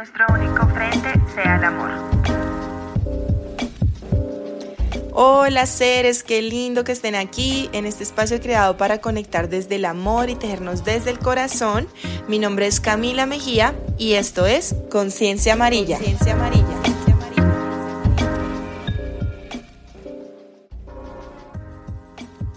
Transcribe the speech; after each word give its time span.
nuestro 0.00 0.24
único 0.30 0.66
frente 0.68 1.12
sea 1.34 1.56
el 1.56 1.64
amor. 1.64 1.90
Hola 5.12 5.66
seres, 5.66 6.22
qué 6.22 6.40
lindo 6.40 6.84
que 6.84 6.92
estén 6.92 7.14
aquí 7.14 7.68
en 7.74 7.84
este 7.84 8.04
espacio 8.04 8.40
creado 8.40 8.78
para 8.78 9.02
conectar 9.02 9.50
desde 9.50 9.74
el 9.74 9.84
amor 9.84 10.30
y 10.30 10.36
tejernos 10.36 10.86
desde 10.86 11.10
el 11.10 11.18
corazón. 11.18 11.86
Mi 12.28 12.38
nombre 12.38 12.66
es 12.66 12.80
Camila 12.80 13.26
Mejía 13.26 13.74
y 13.98 14.14
esto 14.14 14.46
es 14.46 14.74
Conciencia 14.90 15.52
Amarilla. 15.52 15.96
Conciencia 15.96 16.32
Amarilla. 16.32 16.64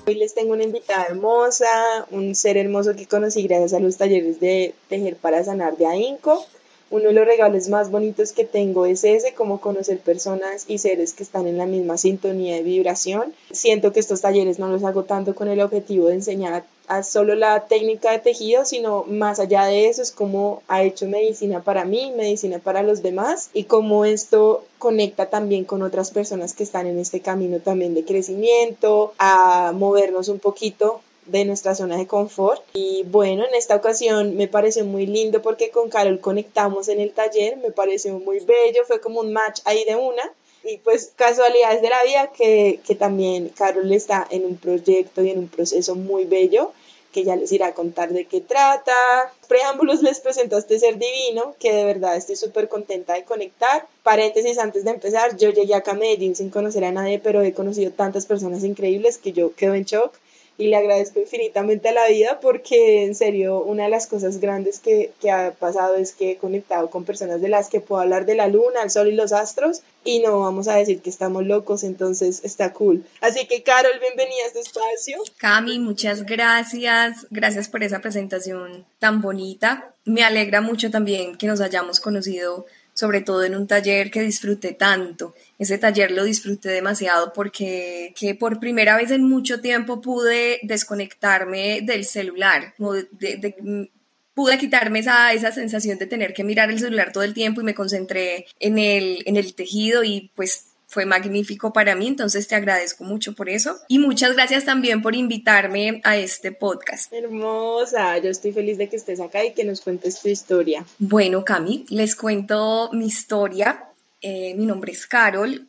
Hoy 0.08 0.16
les 0.16 0.34
tengo 0.34 0.54
una 0.54 0.64
invitada 0.64 1.08
hermosa, 1.10 1.68
un 2.10 2.36
ser 2.36 2.56
hermoso 2.56 2.96
que 2.96 3.06
conocí 3.06 3.46
gracias 3.46 3.74
a 3.74 3.82
los 3.82 3.98
talleres 3.98 4.40
de 4.40 4.74
Tejer 4.88 5.18
para 5.18 5.44
Sanar 5.44 5.76
de 5.76 5.88
AINCO 5.88 6.46
uno 6.94 7.06
de 7.06 7.14
los 7.14 7.26
regalos 7.26 7.70
más 7.70 7.90
bonitos 7.90 8.34
que 8.34 8.46
tengo 8.46 8.86
es 8.86 9.04
ese, 9.04 9.34
como 9.34 9.60
conocer 9.60 9.98
personas 9.98 10.66
y 10.68 10.78
seres 10.78 11.14
que 11.14 11.24
están 11.24 11.48
en 11.48 11.58
la 11.58 11.66
misma 11.66 11.98
sintonía 11.98 12.56
de 12.56 12.62
vibración. 12.62 13.34
Siento 13.50 13.92
que 13.92 14.00
estos 14.00 14.22
talleres 14.22 14.60
no 14.60 14.68
los 14.68 14.84
hago 14.84 15.04
tanto 15.04 15.34
con 15.34 15.48
el 15.48 15.60
objetivo 15.60 16.10
de 16.10 16.14
enseñar 16.14 16.66
a 16.88 17.02
solo 17.02 17.34
la 17.34 17.62
técnica 17.62 18.12
de 18.12 18.20
tejido, 18.20 18.64
sino 18.64 19.06
más 19.06 19.40
allá 19.40 19.66
de 19.66 19.90
eso 19.90 20.04
es 20.04 20.12
como 20.12 20.62
ha 20.68 20.84
hecho 20.84 21.08
medicina 21.08 21.64
para 21.64 21.84
mí, 21.84 22.14
medicina 22.16 22.60
para 22.60 22.84
los 22.84 23.02
demás 23.02 23.50
y 23.56 23.64
cómo 23.64 24.06
esto 24.06 24.64
conecta 24.78 25.32
también 25.32 25.66
con 25.66 25.82
otras 25.82 26.12
personas 26.12 26.54
que 26.54 26.62
están 26.62 26.86
en 26.86 27.00
este 27.00 27.22
camino 27.22 27.58
también 27.58 27.96
de 27.96 28.06
crecimiento, 28.06 29.14
a 29.18 29.72
movernos 29.74 30.28
un 30.28 30.38
poquito 30.38 31.02
de 31.26 31.46
nuestra 31.46 31.76
zona 31.76 31.98
de 31.98 32.08
confort. 32.08 32.62
Y 32.74 33.04
bueno, 33.04 33.46
en 33.46 33.56
esta 33.56 33.76
ocasión 33.76 34.36
me 34.36 34.48
pareció 34.48 34.86
muy 34.86 35.06
lindo 35.06 35.42
porque 35.42 35.70
con 35.70 35.90
Carol 35.90 36.20
conectamos 36.20 36.88
en 36.88 37.00
el 37.00 37.12
taller, 37.12 37.58
me 37.58 37.72
pareció 37.72 38.18
muy 38.20 38.40
bello, 38.40 38.84
fue 38.86 39.02
como 39.02 39.20
un 39.22 39.34
match 39.34 39.62
ahí 39.66 39.84
de 39.86 39.96
una. 39.96 40.24
Y 40.66 40.78
pues 40.78 41.12
casualidades 41.16 41.82
de 41.82 41.90
la 41.90 42.04
vida 42.04 42.32
que, 42.36 42.80
que 42.86 42.96
también 42.96 43.50
Carol 43.50 43.92
está 43.92 44.26
en 44.30 44.46
un 44.46 44.56
proyecto 44.56 45.22
y 45.22 45.30
en 45.30 45.40
un 45.40 45.48
proceso 45.50 45.96
muy 45.96 46.24
bello 46.26 46.72
que 47.14 47.24
ya 47.24 47.36
les 47.38 47.52
irá 47.54 47.68
a 47.68 47.74
contar 47.74 48.12
de 48.12 48.26
qué 48.26 48.42
trata. 48.42 48.94
Preámbulos 49.48 50.02
les 50.02 50.20
presento 50.20 50.56
a 50.56 50.60
este 50.60 50.80
ser 50.80 50.98
divino, 50.98 51.56
que 51.60 51.72
de 51.72 51.86
verdad 51.86 52.18
estoy 52.18 52.36
súper 52.36 52.68
contenta 52.68 53.14
de 53.14 53.24
conectar. 53.24 53.86
Paréntesis 54.02 54.58
antes 54.58 54.84
de 54.84 54.92
empezar, 54.92 55.38
yo 55.38 55.52
llegué 55.52 55.76
acá 55.76 55.92
a 55.92 55.96
Medellín 55.96 56.36
sin 56.36 56.50
conocer 56.50 56.84
a 56.84 56.92
nadie, 56.92 57.20
pero 57.20 57.42
he 57.42 57.54
conocido 57.54 57.92
tantas 57.92 58.26
personas 58.26 58.64
increíbles 58.64 59.20
que 59.20 59.32
yo 59.32 59.54
quedo 59.56 59.76
en 59.76 59.86
shock 59.86 60.14
y 60.58 60.68
le 60.68 60.76
agradezco 60.76 61.20
infinitamente 61.20 61.90
a 61.90 61.94
la 61.94 62.08
vida 62.08 62.40
porque 62.40 63.04
en 63.04 63.16
serio 63.16 63.62
una 63.64 63.86
de 63.86 63.90
las 63.90 64.08
cosas 64.08 64.40
grandes 64.40 64.80
que, 64.80 65.12
que, 65.20 65.32
ha 65.32 65.52
pasado 65.52 65.96
es 65.96 66.14
que 66.14 66.32
he 66.32 66.38
conectado 66.38 66.90
con 66.90 67.06
personas 67.06 67.42
de 67.42 67.50
las 67.50 67.70
que 67.70 67.80
puedo 67.80 68.02
hablar 68.02 68.26
de 68.26 68.36
la 68.36 68.48
luna, 68.48 68.84
el 68.84 68.92
sol 68.92 69.08
y 69.08 69.16
los 69.16 69.32
astros 69.32 69.82
y 70.04 70.20
no 70.20 70.40
vamos 70.40 70.68
a 70.68 70.76
decir 70.76 71.02
que 71.02 71.10
estamos 71.10 71.46
locos, 71.46 71.84
entonces 71.84 72.42
está 72.44 72.74
cool. 72.74 73.04
Así 73.22 73.48
que 73.48 73.64
Carol, 73.64 74.00
bienvenida 74.00 74.44
a 74.44 74.48
este 74.48 74.60
espacio. 74.60 75.24
Cami, 75.38 75.80
muchas 75.80 76.24
gracias, 76.24 77.26
gracias 77.32 77.68
por 77.68 77.84
esa 77.84 78.00
presentación 78.00 78.86
tan 79.00 79.22
bonita. 79.22 79.94
Me 80.06 80.24
alegra 80.24 80.62
mucho 80.62 80.92
también 80.92 81.38
que 81.38 81.48
nos 81.48 81.62
hayamos 81.62 82.00
conocido 82.00 82.66
sobre 82.94 83.22
todo 83.22 83.44
en 83.44 83.56
un 83.56 83.68
taller 83.68 84.12
que 84.12 84.22
disfruté 84.22 84.74
tanto. 84.74 85.34
Ese 85.58 85.78
taller 85.78 86.12
lo 86.12 86.24
disfruté 86.24 86.70
demasiado 86.70 87.34
porque 87.34 88.14
que 88.18 88.36
por 88.36 88.60
primera 88.60 88.98
vez 88.98 89.12
en 89.12 89.24
mucho 89.28 89.62
tiempo 89.62 90.02
pude 90.02 90.60
desconectarme 90.64 91.82
del 91.82 92.06
celular, 92.06 92.74
pude 94.34 94.58
quitarme 94.58 95.00
esa, 95.00 95.34
esa 95.34 95.52
sensación 95.52 95.98
de 95.98 96.08
tener 96.08 96.34
que 96.34 96.44
mirar 96.44 96.70
el 96.70 96.80
celular 96.80 97.12
todo 97.12 97.24
el 97.24 97.34
tiempo 97.34 97.62
y 97.62 97.66
me 97.66 97.76
concentré 97.76 98.48
en 98.60 98.78
el, 98.78 99.24
en 99.26 99.38
el 99.38 99.54
tejido 99.54 100.04
y 100.04 100.32
pues 100.36 100.73
fue 100.94 101.08
magnífico 101.08 101.74
para 101.74 101.96
mí, 101.96 102.08
entonces 102.08 102.48
te 102.48 102.54
agradezco 102.54 103.04
mucho 103.04 103.34
por 103.34 103.50
eso 103.50 103.78
y 103.88 103.98
muchas 103.98 104.34
gracias 104.34 104.64
también 104.64 105.02
por 105.02 105.16
invitarme 105.16 106.02
a 106.04 106.18
este 106.18 106.52
podcast. 106.52 107.12
Hermosa, 107.12 108.20
yo 108.20 108.30
estoy 108.30 108.52
feliz 108.52 108.78
de 108.78 108.88
que 108.90 108.98
estés 108.98 109.20
acá 109.20 109.44
y 109.44 109.54
que 109.54 109.64
nos 109.64 109.82
cuentes 109.82 110.22
tu 110.22 110.30
historia. 110.30 110.86
Bueno, 111.00 111.44
Cami, 111.44 111.86
les 111.90 112.16
cuento 112.16 112.92
mi 112.94 113.08
historia. 113.08 113.86
Eh, 114.22 114.54
mi 114.56 114.68
nombre 114.68 114.92
es 114.92 115.08
Carol. 115.08 115.68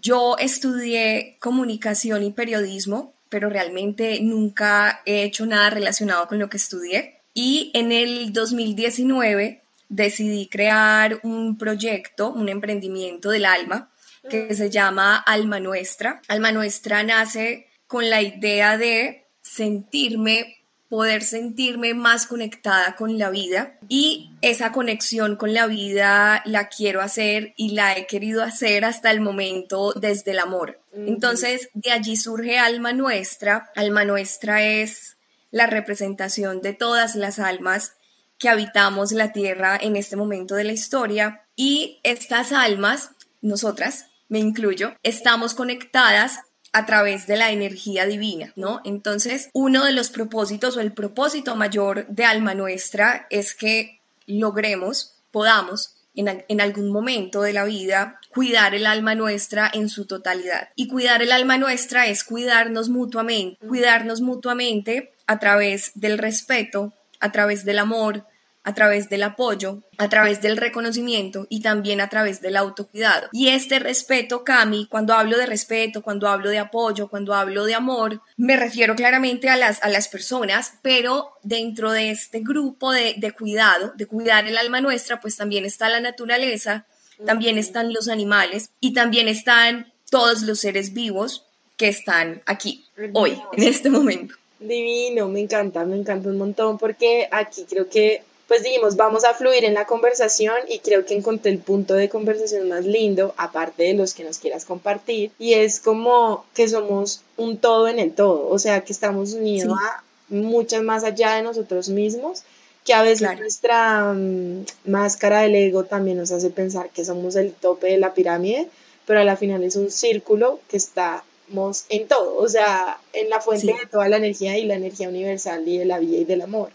Yo 0.00 0.36
estudié 0.38 1.36
comunicación 1.40 2.22
y 2.24 2.30
periodismo, 2.30 3.12
pero 3.28 3.50
realmente 3.50 4.18
nunca 4.22 5.02
he 5.04 5.24
hecho 5.24 5.44
nada 5.44 5.68
relacionado 5.68 6.26
con 6.26 6.38
lo 6.38 6.48
que 6.48 6.56
estudié. 6.56 7.20
Y 7.34 7.70
en 7.74 7.92
el 7.92 8.32
2019 8.32 9.60
decidí 9.90 10.46
crear 10.46 11.20
un 11.22 11.58
proyecto, 11.58 12.30
un 12.30 12.48
emprendimiento 12.48 13.28
del 13.28 13.44
alma, 13.44 13.90
que 14.28 14.54
se 14.54 14.70
llama 14.70 15.16
Alma 15.16 15.60
Nuestra. 15.60 16.20
Alma 16.28 16.52
Nuestra 16.52 17.02
nace 17.02 17.68
con 17.86 18.08
la 18.10 18.22
idea 18.22 18.78
de 18.78 19.26
sentirme 19.42 20.64
poder 20.94 21.24
sentirme 21.24 21.92
más 21.92 22.26
conectada 22.26 22.94
con 22.94 23.18
la 23.18 23.28
vida 23.30 23.78
y 23.88 24.30
esa 24.42 24.70
conexión 24.70 25.34
con 25.34 25.52
la 25.52 25.66
vida 25.66 26.40
la 26.44 26.68
quiero 26.68 27.00
hacer 27.00 27.52
y 27.56 27.70
la 27.70 27.96
he 27.96 28.06
querido 28.06 28.44
hacer 28.44 28.84
hasta 28.84 29.10
el 29.10 29.20
momento 29.20 29.92
desde 29.92 30.30
el 30.30 30.38
amor. 30.38 30.80
Entonces, 30.92 31.68
de 31.74 31.90
allí 31.90 32.16
surge 32.16 32.60
Alma 32.60 32.92
Nuestra. 32.92 33.72
Alma 33.74 34.04
Nuestra 34.04 34.62
es 34.62 35.16
la 35.50 35.66
representación 35.66 36.60
de 36.60 36.74
todas 36.74 37.16
las 37.16 37.40
almas 37.40 37.96
que 38.38 38.48
habitamos 38.48 39.10
la 39.10 39.32
tierra 39.32 39.76
en 39.80 39.96
este 39.96 40.14
momento 40.14 40.54
de 40.54 40.62
la 40.62 40.72
historia 40.72 41.42
y 41.56 41.98
estas 42.04 42.52
almas, 42.52 43.10
nosotras, 43.40 44.06
me 44.28 44.38
incluyo, 44.38 44.94
estamos 45.02 45.54
conectadas 45.54 46.40
a 46.72 46.86
través 46.86 47.26
de 47.28 47.36
la 47.36 47.52
energía 47.52 48.04
divina, 48.04 48.52
¿no? 48.56 48.80
Entonces, 48.84 49.48
uno 49.52 49.84
de 49.84 49.92
los 49.92 50.10
propósitos 50.10 50.76
o 50.76 50.80
el 50.80 50.92
propósito 50.92 51.54
mayor 51.54 52.06
de 52.08 52.24
Alma 52.24 52.54
Nuestra 52.54 53.26
es 53.30 53.54
que 53.54 54.00
logremos, 54.26 55.14
podamos 55.30 55.94
en, 56.16 56.44
en, 56.48 56.60
algún 56.60 56.90
momento 56.90 57.42
de 57.42 57.52
la 57.52 57.64
vida 57.64 58.20
cuidar 58.32 58.74
el 58.74 58.86
alma 58.86 59.14
nuestra 59.14 59.70
en 59.72 59.88
su 59.88 60.06
totalidad. 60.06 60.70
Y 60.74 60.88
cuidar 60.88 61.22
el 61.22 61.32
alma 61.32 61.58
nuestra 61.58 62.06
es 62.08 62.24
cuidarnos 62.24 62.88
mutuamente, 62.88 63.64
cuidarnos 63.66 64.20
mutuamente 64.20 65.12
a 65.26 65.38
través 65.38 65.92
del 65.94 66.18
respeto, 66.18 66.92
a 67.20 67.30
través 67.30 67.64
del 67.64 67.78
amor, 67.78 68.26
a 68.64 68.74
través 68.74 69.10
del 69.10 69.22
apoyo, 69.22 69.82
a 69.98 70.08
través 70.08 70.40
del 70.40 70.56
reconocimiento 70.56 71.46
y 71.50 71.60
también 71.60 72.00
a 72.00 72.08
través 72.08 72.40
del 72.40 72.56
autocuidado. 72.56 73.28
Y 73.30 73.48
este 73.48 73.78
respeto, 73.78 74.42
Cami, 74.42 74.86
cuando 74.86 75.12
hablo 75.12 75.36
de 75.36 75.46
respeto, 75.46 76.02
cuando 76.02 76.28
hablo 76.28 76.48
de 76.48 76.58
apoyo, 76.58 77.08
cuando 77.08 77.34
hablo 77.34 77.66
de 77.66 77.74
amor, 77.74 78.22
me 78.36 78.56
refiero 78.56 78.96
claramente 78.96 79.50
a 79.50 79.56
las, 79.56 79.82
a 79.82 79.88
las 79.88 80.08
personas, 80.08 80.74
pero 80.82 81.32
dentro 81.42 81.92
de 81.92 82.10
este 82.10 82.40
grupo 82.40 82.90
de, 82.90 83.14
de 83.18 83.32
cuidado, 83.32 83.92
de 83.96 84.06
cuidar 84.06 84.48
el 84.48 84.56
alma 84.56 84.80
nuestra, 84.80 85.20
pues 85.20 85.36
también 85.36 85.66
está 85.66 85.90
la 85.90 86.00
naturaleza, 86.00 86.86
también 87.26 87.58
están 87.58 87.92
los 87.92 88.08
animales 88.08 88.70
y 88.80 88.94
también 88.94 89.28
están 89.28 89.92
todos 90.10 90.42
los 90.42 90.60
seres 90.60 90.94
vivos 90.94 91.44
que 91.76 91.88
están 91.88 92.42
aquí, 92.46 92.84
hoy, 93.12 93.38
en 93.52 93.64
este 93.64 93.90
momento. 93.90 94.36
Divino, 94.58 95.28
me 95.28 95.40
encanta, 95.40 95.84
me 95.84 95.96
encanta 95.96 96.28
un 96.28 96.38
montón 96.38 96.78
porque 96.78 97.28
aquí 97.30 97.66
creo 97.68 97.88
que 97.88 98.22
pues 98.48 98.62
dijimos, 98.62 98.96
vamos 98.96 99.24
a 99.24 99.34
fluir 99.34 99.64
en 99.64 99.74
la 99.74 99.86
conversación 99.86 100.56
y 100.68 100.80
creo 100.80 101.06
que 101.06 101.14
encontré 101.14 101.50
el 101.50 101.58
punto 101.58 101.94
de 101.94 102.08
conversación 102.08 102.68
más 102.68 102.84
lindo, 102.84 103.34
aparte 103.36 103.84
de 103.84 103.94
los 103.94 104.14
que 104.14 104.24
nos 104.24 104.38
quieras 104.38 104.64
compartir, 104.64 105.30
y 105.38 105.54
es 105.54 105.80
como 105.80 106.44
que 106.54 106.68
somos 106.68 107.22
un 107.36 107.58
todo 107.58 107.88
en 107.88 107.98
el 107.98 108.12
todo, 108.12 108.48
o 108.48 108.58
sea, 108.58 108.82
que 108.82 108.92
estamos 108.92 109.32
unidos 109.32 109.76
a 109.78 110.02
muchas 110.28 110.82
más 110.82 111.04
allá 111.04 111.34
de 111.34 111.42
nosotros 111.42 111.88
mismos, 111.88 112.42
que 112.84 112.92
a 112.92 113.02
veces 113.02 113.38
nuestra 113.38 114.12
mm, 114.12 114.66
máscara 114.84 115.40
del 115.40 115.54
ego 115.54 115.84
también 115.84 116.18
nos 116.18 116.30
hace 116.30 116.50
pensar 116.50 116.90
que 116.90 117.04
somos 117.04 117.36
el 117.36 117.52
tope 117.52 117.86
de 117.86 117.96
la 117.96 118.12
pirámide, 118.12 118.68
pero 119.06 119.20
a 119.20 119.24
la 119.24 119.36
final 119.36 119.64
es 119.64 119.76
un 119.76 119.90
círculo 119.90 120.60
que 120.68 120.76
estamos 120.76 121.86
en 121.88 122.06
todo, 122.08 122.36
o 122.36 122.48
sea, 122.48 122.98
en 123.14 123.30
la 123.30 123.40
fuente 123.40 123.68
de 123.68 123.86
toda 123.90 124.08
la 124.08 124.18
energía 124.18 124.58
y 124.58 124.66
la 124.66 124.74
energía 124.74 125.08
universal 125.08 125.66
y 125.66 125.78
de 125.78 125.86
la 125.86 125.98
vida 125.98 126.18
y 126.18 126.24
del 126.24 126.42
amor. 126.42 126.70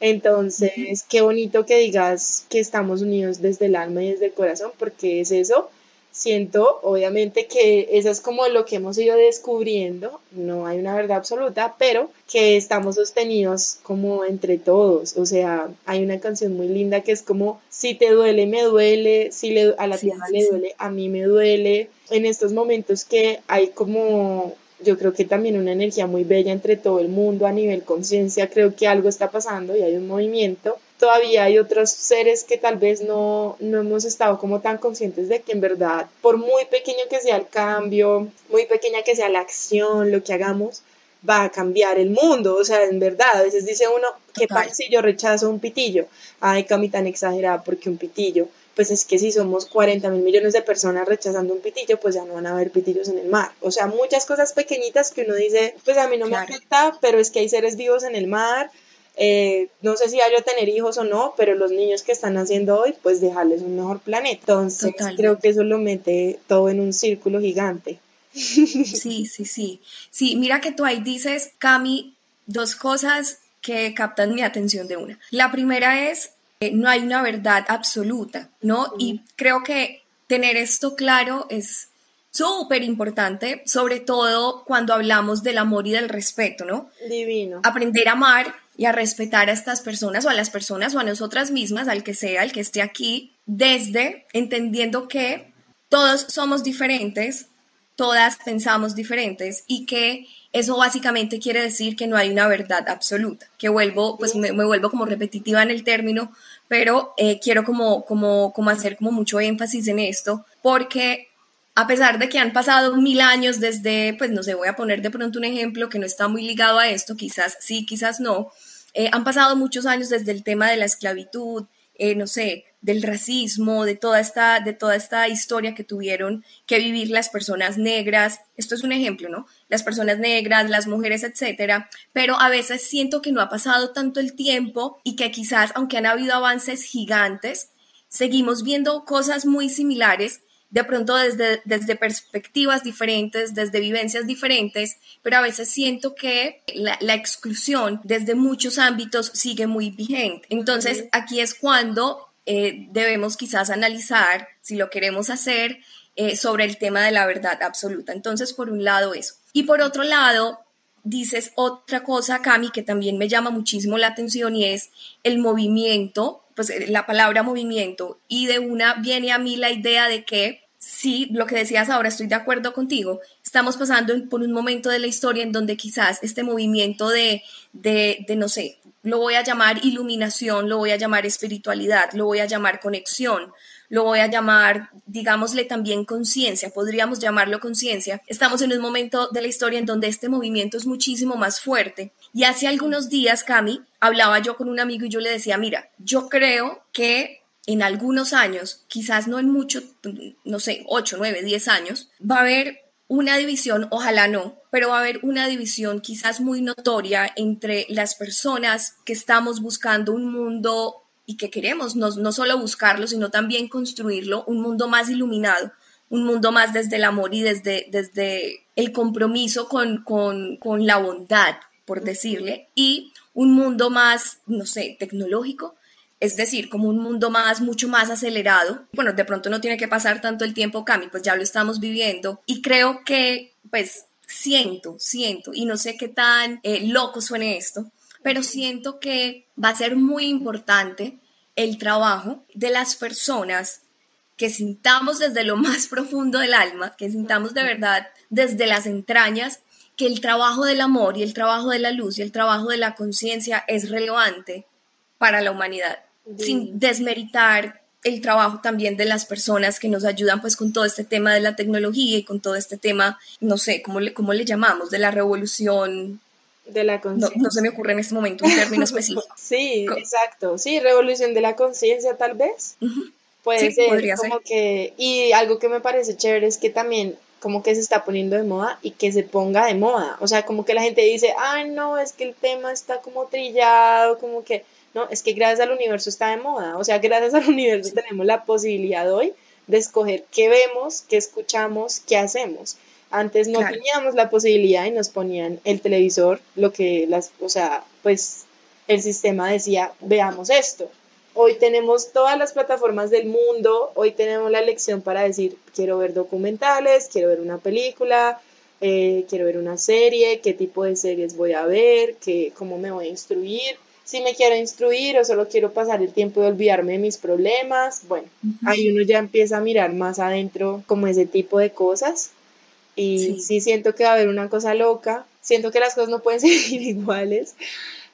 Entonces, 0.00 1.04
qué 1.08 1.22
bonito 1.22 1.66
que 1.66 1.78
digas 1.78 2.44
que 2.48 2.60
estamos 2.60 3.02
unidos 3.02 3.40
desde 3.40 3.66
el 3.66 3.76
alma 3.76 4.02
y 4.02 4.12
desde 4.12 4.26
el 4.26 4.32
corazón, 4.32 4.70
porque 4.78 5.20
es 5.20 5.32
eso. 5.32 5.70
Siento, 6.10 6.80
obviamente, 6.82 7.46
que 7.46 7.88
eso 7.92 8.10
es 8.10 8.20
como 8.20 8.48
lo 8.48 8.64
que 8.64 8.76
hemos 8.76 8.98
ido 8.98 9.16
descubriendo, 9.16 10.20
no 10.32 10.66
hay 10.66 10.78
una 10.78 10.96
verdad 10.96 11.18
absoluta, 11.18 11.76
pero 11.78 12.10
que 12.30 12.56
estamos 12.56 12.96
sostenidos 12.96 13.78
como 13.82 14.24
entre 14.24 14.58
todos. 14.58 15.16
O 15.16 15.26
sea, 15.26 15.68
hay 15.84 16.02
una 16.02 16.18
canción 16.18 16.56
muy 16.56 16.68
linda 16.68 17.02
que 17.02 17.12
es 17.12 17.22
como, 17.22 17.60
si 17.68 17.94
te 17.94 18.10
duele, 18.10 18.46
me 18.46 18.62
duele, 18.62 19.30
si 19.32 19.50
le, 19.50 19.74
a 19.78 19.86
la 19.86 19.98
tierra 19.98 20.28
le 20.30 20.46
duele, 20.46 20.74
a 20.78 20.90
mí 20.90 21.08
me 21.08 21.22
duele. 21.22 21.90
En 22.10 22.24
estos 22.24 22.52
momentos 22.52 23.04
que 23.04 23.40
hay 23.46 23.68
como 23.68 24.56
yo 24.80 24.98
creo 24.98 25.12
que 25.12 25.24
también 25.24 25.58
una 25.58 25.72
energía 25.72 26.06
muy 26.06 26.24
bella 26.24 26.52
entre 26.52 26.76
todo 26.76 27.00
el 27.00 27.08
mundo 27.08 27.46
a 27.46 27.52
nivel 27.52 27.82
conciencia, 27.82 28.48
creo 28.50 28.74
que 28.74 28.86
algo 28.86 29.08
está 29.08 29.30
pasando 29.30 29.76
y 29.76 29.82
hay 29.82 29.96
un 29.96 30.06
movimiento 30.06 30.78
todavía 30.98 31.44
hay 31.44 31.58
otros 31.58 31.90
seres 31.90 32.44
que 32.44 32.58
tal 32.58 32.76
vez 32.76 33.02
no, 33.02 33.56
no 33.60 33.80
hemos 33.80 34.04
estado 34.04 34.38
como 34.38 34.60
tan 34.60 34.78
conscientes 34.78 35.28
de 35.28 35.40
que 35.40 35.52
en 35.52 35.60
verdad, 35.60 36.06
por 36.20 36.36
muy 36.36 36.64
pequeño 36.66 37.04
que 37.08 37.20
sea 37.20 37.36
el 37.36 37.48
cambio, 37.48 38.28
muy 38.50 38.66
pequeña 38.66 39.02
que 39.02 39.16
sea 39.16 39.28
la 39.28 39.40
acción, 39.40 40.10
lo 40.10 40.22
que 40.22 40.34
hagamos, 40.34 40.82
va 41.28 41.44
a 41.44 41.50
cambiar 41.50 41.98
el 41.98 42.10
mundo. 42.10 42.56
O 42.56 42.64
sea, 42.64 42.84
en 42.84 42.98
verdad, 42.98 43.28
a 43.34 43.42
veces 43.42 43.64
dice 43.64 43.86
uno, 43.88 44.06
¿qué 44.34 44.46
pasa 44.48 44.74
si 44.74 44.90
yo 44.90 45.00
rechazo 45.00 45.48
un 45.48 45.60
pitillo? 45.60 46.06
Ay, 46.40 46.64
Cami, 46.64 46.88
tan 46.88 47.06
exagerada, 47.06 47.62
porque 47.62 47.88
un 47.88 47.96
pitillo. 47.96 48.48
Pues 48.78 48.92
es 48.92 49.04
que 49.04 49.18
si 49.18 49.32
somos 49.32 49.66
40 49.66 50.08
mil 50.10 50.22
millones 50.22 50.52
de 50.52 50.62
personas 50.62 51.08
rechazando 51.08 51.52
un 51.52 51.58
pitillo, 51.58 51.98
pues 51.98 52.14
ya 52.14 52.24
no 52.24 52.34
van 52.34 52.46
a 52.46 52.52
haber 52.52 52.70
pitillos 52.70 53.08
en 53.08 53.18
el 53.18 53.26
mar. 53.26 53.50
O 53.60 53.72
sea, 53.72 53.88
muchas 53.88 54.24
cosas 54.24 54.52
pequeñitas 54.52 55.10
que 55.10 55.22
uno 55.22 55.34
dice, 55.34 55.74
pues 55.84 55.96
a 55.98 56.06
mí 56.06 56.16
no 56.16 56.26
me 56.26 56.36
afecta, 56.36 56.96
pero 57.00 57.18
es 57.18 57.32
que 57.32 57.40
hay 57.40 57.48
seres 57.48 57.74
vivos 57.74 58.04
en 58.04 58.14
el 58.14 58.28
mar, 58.28 58.70
eh, 59.16 59.66
no 59.82 59.96
sé 59.96 60.08
si 60.08 60.18
vaya 60.18 60.38
a 60.38 60.42
tener 60.42 60.68
hijos 60.68 60.96
o 60.96 61.02
no, 61.02 61.34
pero 61.36 61.56
los 61.56 61.72
niños 61.72 62.04
que 62.04 62.12
están 62.12 62.34
naciendo 62.34 62.80
hoy, 62.80 62.94
pues 63.02 63.20
dejarles 63.20 63.62
un 63.62 63.74
mejor 63.74 63.98
planeta. 63.98 64.42
Entonces 64.42 64.94
creo 65.16 65.40
que 65.40 65.48
eso 65.48 65.64
lo 65.64 65.78
mete 65.78 66.38
todo 66.46 66.68
en 66.68 66.78
un 66.78 66.92
círculo 66.92 67.40
gigante. 67.40 67.98
Sí, 68.32 69.26
sí, 69.26 69.44
sí. 69.44 69.80
Sí, 70.12 70.36
mira 70.36 70.60
que 70.60 70.70
tú 70.70 70.84
ahí 70.84 71.00
dices, 71.00 71.50
Cami, 71.58 72.14
dos 72.46 72.76
cosas 72.76 73.40
que 73.60 73.92
captan 73.92 74.36
mi 74.36 74.42
atención 74.42 74.86
de 74.86 74.98
una. 74.98 75.18
La 75.32 75.50
primera 75.50 76.08
es, 76.08 76.30
no 76.60 76.88
hay 76.88 77.00
una 77.00 77.22
verdad 77.22 77.64
absoluta, 77.68 78.50
¿no? 78.60 78.92
Y 78.98 79.22
creo 79.36 79.62
que 79.62 80.02
tener 80.26 80.56
esto 80.56 80.96
claro 80.96 81.46
es 81.50 81.88
súper 82.30 82.82
importante, 82.82 83.62
sobre 83.64 84.00
todo 84.00 84.64
cuando 84.64 84.92
hablamos 84.92 85.42
del 85.42 85.58
amor 85.58 85.86
y 85.86 85.92
del 85.92 86.08
respeto, 86.08 86.64
¿no? 86.64 86.90
Divino. 87.08 87.60
Aprender 87.64 88.08
a 88.08 88.12
amar 88.12 88.54
y 88.76 88.84
a 88.84 88.92
respetar 88.92 89.50
a 89.50 89.52
estas 89.52 89.80
personas 89.80 90.24
o 90.24 90.30
a 90.30 90.34
las 90.34 90.50
personas 90.50 90.94
o 90.94 91.00
a 91.00 91.04
nosotras 91.04 91.50
mismas, 91.50 91.88
al 91.88 92.02
que 92.02 92.14
sea, 92.14 92.42
al 92.42 92.52
que 92.52 92.60
esté 92.60 92.82
aquí, 92.82 93.34
desde 93.46 94.26
entendiendo 94.32 95.08
que 95.08 95.52
todos 95.88 96.26
somos 96.28 96.62
diferentes, 96.62 97.46
todas 97.96 98.36
pensamos 98.44 98.94
diferentes 98.94 99.64
y 99.66 99.86
que 99.86 100.26
eso 100.58 100.76
básicamente 100.76 101.38
quiere 101.38 101.62
decir 101.62 101.96
que 101.96 102.06
no 102.06 102.16
hay 102.16 102.30
una 102.30 102.48
verdad 102.48 102.88
absoluta, 102.88 103.46
que 103.58 103.68
vuelvo, 103.68 104.18
pues 104.18 104.34
me, 104.34 104.50
vuelvo 104.52 104.90
como 104.90 105.04
repetitiva 105.04 105.62
en 105.62 105.70
el 105.70 105.84
término, 105.84 106.32
pero 106.68 107.14
eh, 107.16 107.40
quiero 107.40 107.64
como, 107.64 108.04
como, 108.04 108.52
como 108.52 108.70
hacer 108.70 108.96
como 108.96 109.12
mucho 109.12 109.40
énfasis 109.40 109.88
en 109.88 109.98
esto, 109.98 110.44
porque 110.62 111.28
a 111.74 111.86
pesar 111.86 112.18
de 112.18 112.28
que 112.28 112.38
han 112.38 112.52
pasado 112.52 112.96
mil 112.96 113.20
años 113.20 113.60
desde, 113.60 114.14
pues 114.18 114.30
no 114.30 114.42
sé, 114.42 114.54
voy 114.54 114.68
a 114.68 114.76
poner 114.76 115.00
de 115.00 115.10
pronto 115.10 115.38
un 115.38 115.44
ejemplo 115.44 115.88
que 115.88 115.98
no 115.98 116.06
está 116.06 116.28
muy 116.28 116.42
ligado 116.42 116.78
a 116.78 116.88
esto, 116.88 117.16
quizás 117.16 117.56
sí, 117.60 117.86
quizás 117.86 118.20
no, 118.20 118.50
eh, 118.94 119.08
han 119.12 119.24
pasado 119.24 119.54
muchos 119.54 119.86
años 119.86 120.08
desde 120.08 120.32
el 120.32 120.42
tema 120.42 120.70
de 120.70 120.76
la 120.76 120.86
esclavitud, 120.86 121.66
eh, 121.94 122.14
no 122.14 122.26
sé, 122.26 122.64
del 122.80 123.02
racismo, 123.02 123.84
de 123.84 123.96
toda, 123.96 124.20
esta, 124.20 124.60
de 124.60 124.72
toda 124.72 124.94
esta 124.94 125.28
historia 125.28 125.74
que 125.74 125.84
tuvieron 125.84 126.44
que 126.66 126.78
vivir 126.78 127.10
las 127.10 127.28
personas 127.28 127.76
negras. 127.76 128.40
Esto 128.56 128.74
es 128.74 128.84
un 128.84 128.92
ejemplo, 128.92 129.28
¿no? 129.28 129.46
Las 129.68 129.82
personas 129.82 130.18
negras, 130.18 130.70
las 130.70 130.86
mujeres, 130.86 131.22
etcétera. 131.22 131.88
Pero 132.12 132.40
a 132.40 132.48
veces 132.48 132.82
siento 132.88 133.22
que 133.22 133.32
no 133.32 133.40
ha 133.40 133.48
pasado 133.48 133.92
tanto 133.92 134.20
el 134.20 134.34
tiempo 134.34 135.00
y 135.04 135.16
que 135.16 135.30
quizás, 135.30 135.72
aunque 135.74 135.98
han 135.98 136.06
habido 136.06 136.34
avances 136.34 136.82
gigantes, 136.82 137.70
seguimos 138.08 138.62
viendo 138.62 139.04
cosas 139.04 139.46
muy 139.46 139.68
similares 139.68 140.40
de 140.70 140.84
pronto 140.84 141.16
desde, 141.16 141.62
desde 141.64 141.96
perspectivas 141.96 142.82
diferentes, 142.82 143.54
desde 143.54 143.80
vivencias 143.80 144.26
diferentes, 144.26 144.98
pero 145.22 145.38
a 145.38 145.40
veces 145.40 145.70
siento 145.70 146.14
que 146.14 146.62
la, 146.74 147.14
exclusión 147.14 148.00
desde 148.04 148.34
muchos 148.34 148.78
ámbitos 148.78 149.30
sigue 149.32 149.66
muy 149.66 149.90
vigente. 149.90 150.46
Entonces, 150.50 151.06
aquí 151.12 151.40
es 151.40 151.54
cuando 151.54 152.28
eh, 152.44 152.86
debemos 152.90 153.36
quizás 153.36 153.70
analizar, 153.70 154.48
si 154.60 154.76
lo 154.76 154.90
queremos 154.90 155.30
hacer, 155.30 155.78
eh, 156.16 156.36
sobre 156.36 156.64
el 156.64 156.76
tema 156.76 157.02
de 157.02 157.12
la 157.12 157.26
verdad 157.26 157.62
absoluta. 157.62 158.12
Entonces, 158.12 158.52
por 158.52 158.70
un 158.70 158.84
lado 158.84 159.14
eso. 159.14 159.36
Y 159.52 159.64
por 159.64 159.80
otro 159.80 160.02
lado, 160.02 160.60
dices 161.04 161.52
otra 161.54 162.02
cosa, 162.02 162.42
Cami, 162.42 162.70
que 162.70 162.82
también 162.82 163.18
me 163.18 163.28
llama 163.28 163.50
muchísimo 163.50 163.98
la 163.98 164.08
atención 164.08 164.54
y 164.56 164.64
es 164.66 164.90
el 165.22 165.38
movimiento 165.38 166.44
pues 166.58 166.70
eh, 166.70 166.86
la 166.88 167.06
palabra 167.06 167.44
movimiento. 167.44 168.18
Y 168.26 168.46
de 168.46 168.58
una 168.58 168.94
viene 168.94 169.30
a 169.30 169.38
mí 169.38 169.54
la 169.56 169.70
idea 169.70 170.08
de 170.08 170.24
que 170.24 170.64
sí, 170.76 171.28
lo 171.30 171.46
que 171.46 171.54
decías 171.54 171.88
ahora, 171.88 172.08
estoy 172.08 172.26
de 172.26 172.34
acuerdo 172.34 172.72
contigo, 172.72 173.20
estamos 173.44 173.76
pasando 173.76 174.12
por 174.28 174.42
un 174.42 174.50
momento 174.50 174.90
de 174.90 174.98
la 174.98 175.06
historia 175.06 175.44
en 175.44 175.52
donde 175.52 175.76
quizás 175.76 176.18
este 176.22 176.42
movimiento 176.42 177.10
de, 177.10 177.44
de, 177.72 178.24
de, 178.26 178.34
no 178.34 178.48
sé, 178.48 178.80
lo 179.04 179.18
voy 179.18 179.34
a 179.34 179.44
llamar 179.44 179.84
iluminación, 179.84 180.68
lo 180.68 180.78
voy 180.78 180.90
a 180.90 180.96
llamar 180.96 181.26
espiritualidad, 181.26 182.10
lo 182.14 182.24
voy 182.24 182.40
a 182.40 182.46
llamar 182.46 182.80
conexión, 182.80 183.52
lo 183.88 184.04
voy 184.04 184.20
a 184.20 184.26
llamar, 184.26 184.90
digámosle 185.06 185.64
también 185.64 186.04
conciencia, 186.04 186.70
podríamos 186.70 187.18
llamarlo 187.18 187.60
conciencia. 187.60 188.22
Estamos 188.26 188.60
en 188.62 188.72
un 188.72 188.80
momento 188.80 189.28
de 189.28 189.42
la 189.42 189.48
historia 189.48 189.78
en 189.78 189.86
donde 189.86 190.08
este 190.08 190.28
movimiento 190.28 190.76
es 190.76 190.86
muchísimo 190.86 191.36
más 191.36 191.60
fuerte. 191.60 192.12
Y 192.34 192.44
hace 192.44 192.68
algunos 192.68 193.08
días, 193.08 193.44
Cami, 193.44 193.80
hablaba 194.00 194.38
yo 194.40 194.56
con 194.56 194.68
un 194.68 194.80
amigo 194.80 195.06
y 195.06 195.10
yo 195.10 195.20
le 195.20 195.30
decía, 195.30 195.56
mira, 195.58 195.90
yo 195.98 196.28
creo 196.28 196.84
que 196.92 197.42
en 197.66 197.82
algunos 197.82 198.32
años, 198.32 198.84
quizás 198.88 199.28
no 199.28 199.38
en 199.38 199.50
mucho, 199.50 199.82
no 200.44 200.58
sé, 200.58 200.84
8, 200.86 201.16
9, 201.18 201.42
10 201.42 201.68
años, 201.68 202.10
va 202.18 202.36
a 202.36 202.40
haber 202.40 202.80
una 203.08 203.36
división, 203.36 203.88
ojalá 203.90 204.28
no, 204.28 204.56
pero 204.70 204.90
va 204.90 204.98
a 204.98 205.00
haber 205.00 205.20
una 205.22 205.46
división 205.48 206.00
quizás 206.00 206.40
muy 206.40 206.60
notoria 206.60 207.30
entre 207.36 207.86
las 207.88 208.14
personas 208.14 208.96
que 209.04 209.14
estamos 209.14 209.60
buscando 209.60 210.12
un 210.12 210.30
mundo 210.30 211.07
y 211.28 211.36
que 211.36 211.50
queremos 211.50 211.94
no, 211.94 212.08
no 212.08 212.32
solo 212.32 212.58
buscarlo, 212.58 213.06
sino 213.06 213.28
también 213.28 213.68
construirlo, 213.68 214.44
un 214.46 214.62
mundo 214.62 214.88
más 214.88 215.10
iluminado, 215.10 215.70
un 216.08 216.24
mundo 216.24 216.52
más 216.52 216.72
desde 216.72 216.96
el 216.96 217.04
amor 217.04 217.34
y 217.34 217.42
desde, 217.42 217.86
desde 217.90 218.64
el 218.76 218.92
compromiso 218.92 219.68
con, 219.68 220.02
con, 220.04 220.56
con 220.56 220.86
la 220.86 220.96
bondad, 220.96 221.56
por 221.84 222.02
decirle, 222.02 222.70
y 222.74 223.12
un 223.34 223.52
mundo 223.52 223.90
más, 223.90 224.38
no 224.46 224.64
sé, 224.64 224.96
tecnológico, 224.98 225.74
es 226.18 226.34
decir, 226.34 226.70
como 226.70 226.88
un 226.88 226.98
mundo 226.98 227.28
más, 227.28 227.60
mucho 227.60 227.88
más 227.88 228.08
acelerado. 228.08 228.86
Bueno, 228.94 229.12
de 229.12 229.26
pronto 229.26 229.50
no 229.50 229.60
tiene 229.60 229.76
que 229.76 229.86
pasar 229.86 230.22
tanto 230.22 230.46
el 230.46 230.54
tiempo, 230.54 230.86
Cami, 230.86 231.08
pues 231.08 231.22
ya 231.22 231.36
lo 231.36 231.42
estamos 231.42 231.78
viviendo. 231.78 232.40
Y 232.46 232.62
creo 232.62 233.04
que, 233.04 233.52
pues, 233.70 234.06
siento, 234.26 234.96
siento, 234.98 235.50
y 235.52 235.66
no 235.66 235.76
sé 235.76 235.98
qué 235.98 236.08
tan 236.08 236.60
eh, 236.62 236.86
loco 236.86 237.20
suene 237.20 237.58
esto, 237.58 237.92
pero 238.28 238.42
siento 238.42 239.00
que 239.00 239.46
va 239.56 239.70
a 239.70 239.74
ser 239.74 239.96
muy 239.96 240.26
importante 240.26 241.16
el 241.56 241.78
trabajo 241.78 242.44
de 242.52 242.68
las 242.68 242.94
personas 242.94 243.80
que 244.36 244.50
sintamos 244.50 245.18
desde 245.18 245.44
lo 245.44 245.56
más 245.56 245.86
profundo 245.90 246.38
del 246.38 246.52
alma, 246.52 246.94
que 246.94 247.10
sintamos 247.10 247.54
de 247.54 247.62
verdad 247.62 248.06
desde 248.28 248.66
las 248.66 248.84
entrañas 248.84 249.60
que 249.96 250.04
el 250.04 250.20
trabajo 250.20 250.66
del 250.66 250.82
amor 250.82 251.16
y 251.16 251.22
el 251.22 251.32
trabajo 251.32 251.70
de 251.70 251.78
la 251.78 251.90
luz 251.90 252.18
y 252.18 252.22
el 252.22 252.30
trabajo 252.30 252.68
de 252.68 252.76
la 252.76 252.94
conciencia 252.94 253.64
es 253.66 253.88
relevante 253.88 254.66
para 255.16 255.40
la 255.40 255.50
humanidad, 255.50 255.98
sin 256.36 256.78
desmeritar 256.78 257.80
el 258.04 258.20
trabajo 258.20 258.60
también 258.62 258.98
de 258.98 259.06
las 259.06 259.24
personas 259.24 259.80
que 259.80 259.88
nos 259.88 260.04
ayudan 260.04 260.42
pues 260.42 260.54
con 260.54 260.74
todo 260.74 260.84
este 260.84 261.04
tema 261.04 261.32
de 261.32 261.40
la 261.40 261.56
tecnología 261.56 262.18
y 262.18 262.24
con 262.24 262.40
todo 262.40 262.56
este 262.56 262.76
tema, 262.76 263.18
no 263.40 263.56
sé, 263.56 263.80
¿cómo 263.80 264.00
le, 264.00 264.12
cómo 264.12 264.34
le 264.34 264.44
llamamos? 264.44 264.90
De 264.90 264.98
la 264.98 265.10
revolución 265.10 266.20
de 266.68 266.84
la 266.84 267.00
conciencia. 267.00 267.40
No, 267.40 267.50
se 267.50 267.62
me 267.62 267.70
ocurre 267.70 267.92
en 267.92 267.98
este 268.00 268.14
momento 268.14 268.44
un 268.44 268.54
término 268.54 268.84
específico. 268.84 269.22
sí, 269.36 269.86
exacto. 269.96 270.58
Sí, 270.58 270.80
revolución 270.80 271.34
de 271.34 271.40
la 271.40 271.56
conciencia 271.56 272.16
tal 272.16 272.34
vez. 272.34 272.76
Puede 273.42 273.72
ser 273.72 274.16
como 274.16 274.40
que... 274.40 274.94
Y 274.96 275.32
algo 275.32 275.58
que 275.58 275.68
me 275.68 275.80
parece 275.80 276.16
chévere 276.16 276.46
es 276.46 276.58
que 276.58 276.70
también 276.70 277.16
como 277.40 277.62
que 277.62 277.74
se 277.74 277.80
está 277.80 278.04
poniendo 278.04 278.36
de 278.36 278.42
moda 278.42 278.78
y 278.82 278.90
que 278.90 279.12
se 279.12 279.22
ponga 279.22 279.66
de 279.66 279.74
moda. 279.74 280.16
O 280.20 280.26
sea, 280.26 280.44
como 280.44 280.64
que 280.64 280.74
la 280.74 280.82
gente 280.82 281.02
dice, 281.02 281.34
ay, 281.38 281.70
no, 281.70 281.98
es 281.98 282.12
que 282.12 282.24
el 282.24 282.34
tema 282.34 282.72
está 282.72 283.00
como 283.00 283.26
trillado, 283.26 284.18
como 284.18 284.44
que... 284.44 284.64
No, 284.94 285.08
es 285.10 285.22
que 285.22 285.32
gracias 285.32 285.60
al 285.60 285.70
universo 285.70 286.10
está 286.10 286.30
de 286.30 286.38
moda. 286.38 286.76
O 286.78 286.84
sea, 286.84 286.98
gracias 286.98 287.34
al 287.34 287.48
universo 287.48 287.92
tenemos 287.94 288.26
la 288.26 288.44
posibilidad 288.44 289.10
hoy 289.12 289.32
de 289.68 289.78
escoger 289.78 290.24
qué 290.32 290.48
vemos, 290.48 291.02
qué 291.08 291.16
escuchamos, 291.16 292.00
qué 292.00 292.16
hacemos. 292.16 292.76
Antes 293.10 293.48
no 293.48 293.60
teníamos 293.60 294.14
la 294.14 294.28
posibilidad 294.28 294.84
y 294.84 294.90
nos 294.90 295.08
ponían 295.08 295.60
el 295.64 295.80
televisor, 295.80 296.40
lo 296.56 296.72
que 296.72 297.06
las, 297.08 297.30
o 297.40 297.48
sea, 297.48 297.84
pues 298.02 298.44
el 298.86 299.00
sistema 299.02 299.50
decía, 299.50 299.92
veamos 300.00 300.50
esto. 300.50 300.90
Hoy 301.34 301.54
tenemos 301.54 302.12
todas 302.12 302.36
las 302.36 302.52
plataformas 302.52 303.10
del 303.10 303.26
mundo, 303.26 303.92
hoy 303.94 304.10
tenemos 304.10 304.50
la 304.50 304.58
elección 304.58 305.00
para 305.02 305.22
decir, 305.22 305.56
quiero 305.74 305.98
ver 305.98 306.12
documentales, 306.12 307.08
quiero 307.10 307.28
ver 307.28 307.40
una 307.40 307.58
película, 307.58 308.40
eh, 308.80 309.24
quiero 309.28 309.46
ver 309.46 309.56
una 309.56 309.78
serie, 309.78 310.40
qué 310.40 310.52
tipo 310.52 310.84
de 310.84 310.96
series 310.96 311.36
voy 311.36 311.52
a 311.52 311.64
ver, 311.64 312.16
qué, 312.16 312.52
cómo 312.56 312.76
me 312.76 312.90
voy 312.90 313.06
a 313.06 313.10
instruir, 313.10 313.76
si 314.04 314.20
me 314.20 314.34
quiero 314.34 314.56
instruir 314.56 315.18
o 315.18 315.24
solo 315.24 315.48
quiero 315.48 315.72
pasar 315.72 316.02
el 316.02 316.12
tiempo 316.12 316.40
de 316.40 316.48
olvidarme 316.48 316.92
de 316.92 316.98
mis 316.98 317.18
problemas. 317.18 318.02
Bueno, 318.08 318.28
ahí 318.66 318.90
uno 318.90 319.02
ya 319.02 319.18
empieza 319.18 319.58
a 319.58 319.60
mirar 319.60 319.92
más 319.92 320.18
adentro 320.18 320.82
como 320.86 321.06
ese 321.06 321.26
tipo 321.26 321.58
de 321.58 321.70
cosas 321.70 322.32
y 322.98 323.40
sí. 323.40 323.60
siento 323.60 323.94
que 323.94 324.04
va 324.04 324.10
a 324.10 324.12
haber 324.14 324.28
una 324.28 324.48
cosa 324.48 324.74
loca, 324.74 325.24
siento 325.40 325.70
que 325.70 325.80
las 325.80 325.94
cosas 325.94 326.10
no 326.10 326.20
pueden 326.20 326.40
seguir 326.40 326.82
iguales, 326.82 327.54